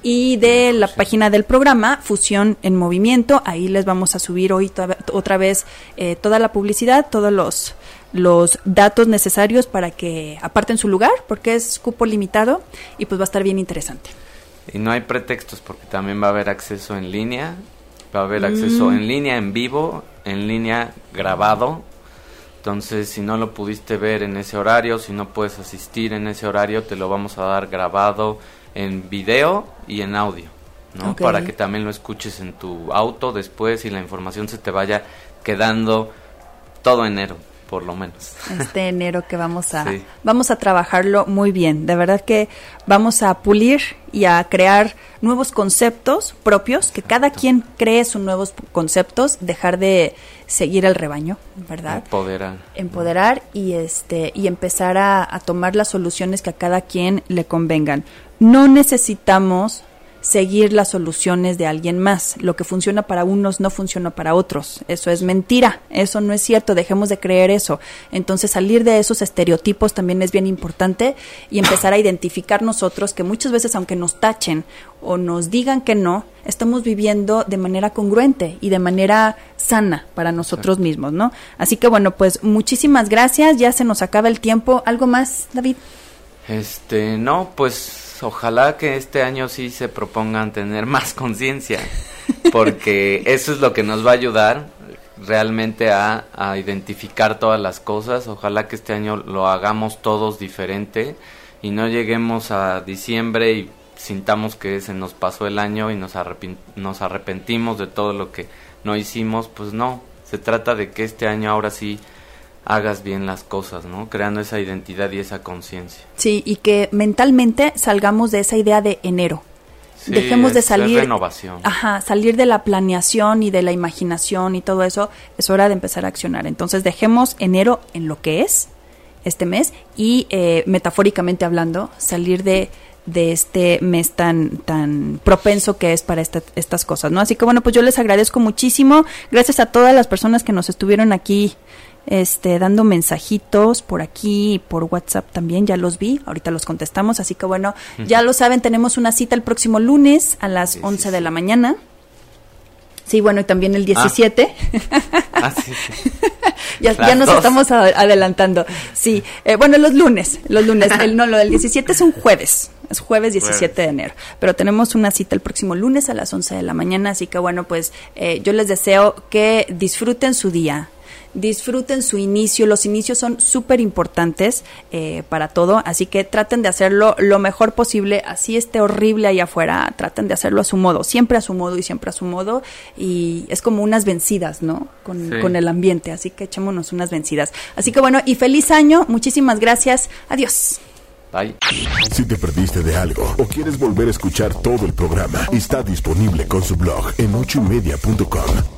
[0.02, 4.70] Y de la página del programa Fusión en Movimiento, ahí les vamos a subir hoy
[5.12, 5.66] otra vez
[5.96, 7.74] eh, toda la publicidad, todos los,
[8.12, 12.62] los datos necesarios para que aparten su lugar, porque es cupo limitado
[12.98, 14.10] y pues va a estar bien interesante.
[14.72, 17.54] Y no hay pretextos porque también va a haber acceso en línea,
[18.14, 18.94] va a haber acceso mm.
[18.94, 21.82] en línea, en vivo, en línea grabado.
[22.58, 26.46] Entonces, si no lo pudiste ver en ese horario, si no puedes asistir en ese
[26.46, 28.38] horario, te lo vamos a dar grabado
[28.74, 30.46] en video y en audio,
[30.94, 31.16] ¿no?
[31.16, 35.04] Para que también lo escuches en tu auto después y la información se te vaya
[35.42, 36.12] quedando
[36.82, 37.36] todo enero
[37.68, 38.34] por lo menos.
[38.58, 39.84] Este enero que vamos a
[40.24, 41.86] vamos a trabajarlo muy bien.
[41.86, 42.48] De verdad que
[42.86, 48.54] vamos a pulir y a crear nuevos conceptos propios, que cada quien cree sus nuevos
[48.72, 50.14] conceptos, dejar de
[50.46, 51.36] seguir el rebaño,
[51.68, 51.98] ¿verdad?
[51.98, 52.56] Empoderar.
[52.74, 57.44] Empoderar y este y empezar a, a tomar las soluciones que a cada quien le
[57.44, 58.04] convengan.
[58.40, 59.82] No necesitamos
[60.20, 62.36] seguir las soluciones de alguien más.
[62.38, 64.80] Lo que funciona para unos no funciona para otros.
[64.88, 67.80] Eso es mentira, eso no es cierto, dejemos de creer eso.
[68.12, 71.16] Entonces salir de esos estereotipos también es bien importante
[71.50, 74.64] y empezar a identificar nosotros que muchas veces aunque nos tachen
[75.00, 80.32] o nos digan que no, estamos viviendo de manera congruente y de manera sana para
[80.32, 81.32] nosotros mismos, ¿no?
[81.56, 84.82] Así que bueno, pues muchísimas gracias, ya se nos acaba el tiempo.
[84.84, 85.76] ¿Algo más, David?
[86.48, 91.80] Este, no, pues ojalá que este año sí se propongan tener más conciencia,
[92.52, 94.66] porque eso es lo que nos va a ayudar
[95.26, 96.24] realmente a,
[96.56, 98.28] identificar todas las cosas.
[98.28, 101.16] Ojalá que este año lo hagamos todos diferente
[101.62, 106.12] y no lleguemos a diciembre y sintamos que se nos pasó el año y nos,
[106.76, 108.46] nos arrepentimos de todo lo que
[108.84, 109.48] no hicimos.
[109.48, 111.98] Pues no, se trata de que este año ahora sí
[112.64, 114.08] hagas bien las cosas, ¿no?
[114.08, 116.04] Creando esa identidad y esa conciencia.
[116.16, 119.42] Sí, y que mentalmente salgamos de esa idea de enero.
[120.06, 121.00] Dejemos de salir.
[121.00, 121.60] renovación.
[121.64, 125.10] Ajá, salir de la planeación y de la imaginación y todo eso.
[125.36, 126.46] Es hora de empezar a accionar.
[126.46, 128.68] Entonces, dejemos enero en lo que es
[129.24, 132.70] este mes y, eh, metafóricamente hablando, salir de
[133.12, 137.20] de este mes tan tan propenso que es para estas cosas, ¿no?
[137.20, 139.04] Así que bueno, pues yo les agradezco muchísimo.
[139.30, 141.54] Gracias a todas las personas que nos estuvieron aquí
[142.08, 147.34] este, dando mensajitos por aquí, por WhatsApp también, ya los vi, ahorita los contestamos, así
[147.34, 147.74] que bueno,
[148.06, 151.76] ya lo saben, tenemos una cita el próximo lunes a las 11 de la mañana.
[153.06, 154.54] Sí, bueno, y también el 17.
[154.92, 155.00] Ah.
[155.32, 155.54] ah
[156.80, 158.66] ya, ya, nos estamos adelantando.
[158.92, 160.90] Sí, eh, bueno, los lunes, los lunes.
[161.00, 162.70] El, no, lo del 17 es un jueves.
[162.90, 164.14] Es jueves 17 de enero.
[164.38, 167.10] Pero tenemos una cita el próximo lunes a las 11 de la mañana.
[167.10, 170.90] Así que bueno, pues eh, yo les deseo que disfruten su día,
[171.34, 172.66] disfruten su inicio.
[172.66, 177.72] Los inicios son súper importantes eh, para todo, así que traten de hacerlo lo mejor
[177.72, 178.22] posible.
[178.26, 181.78] Así esté horrible allá afuera, traten de hacerlo a su modo, siempre a su modo
[181.78, 182.62] y siempre a su modo.
[182.96, 184.88] Y es como unas vencidas, ¿no?
[185.02, 187.52] Con, con el ambiente, así que echémonos unas vencidas.
[187.76, 190.10] Así que bueno, y feliz año, muchísimas gracias.
[190.28, 190.80] Adiós.
[191.32, 191.54] Bye.
[192.10, 196.46] Si te perdiste de algo o quieres volver a escuchar todo el programa, está disponible
[196.46, 198.77] con su blog en ochoymedia.com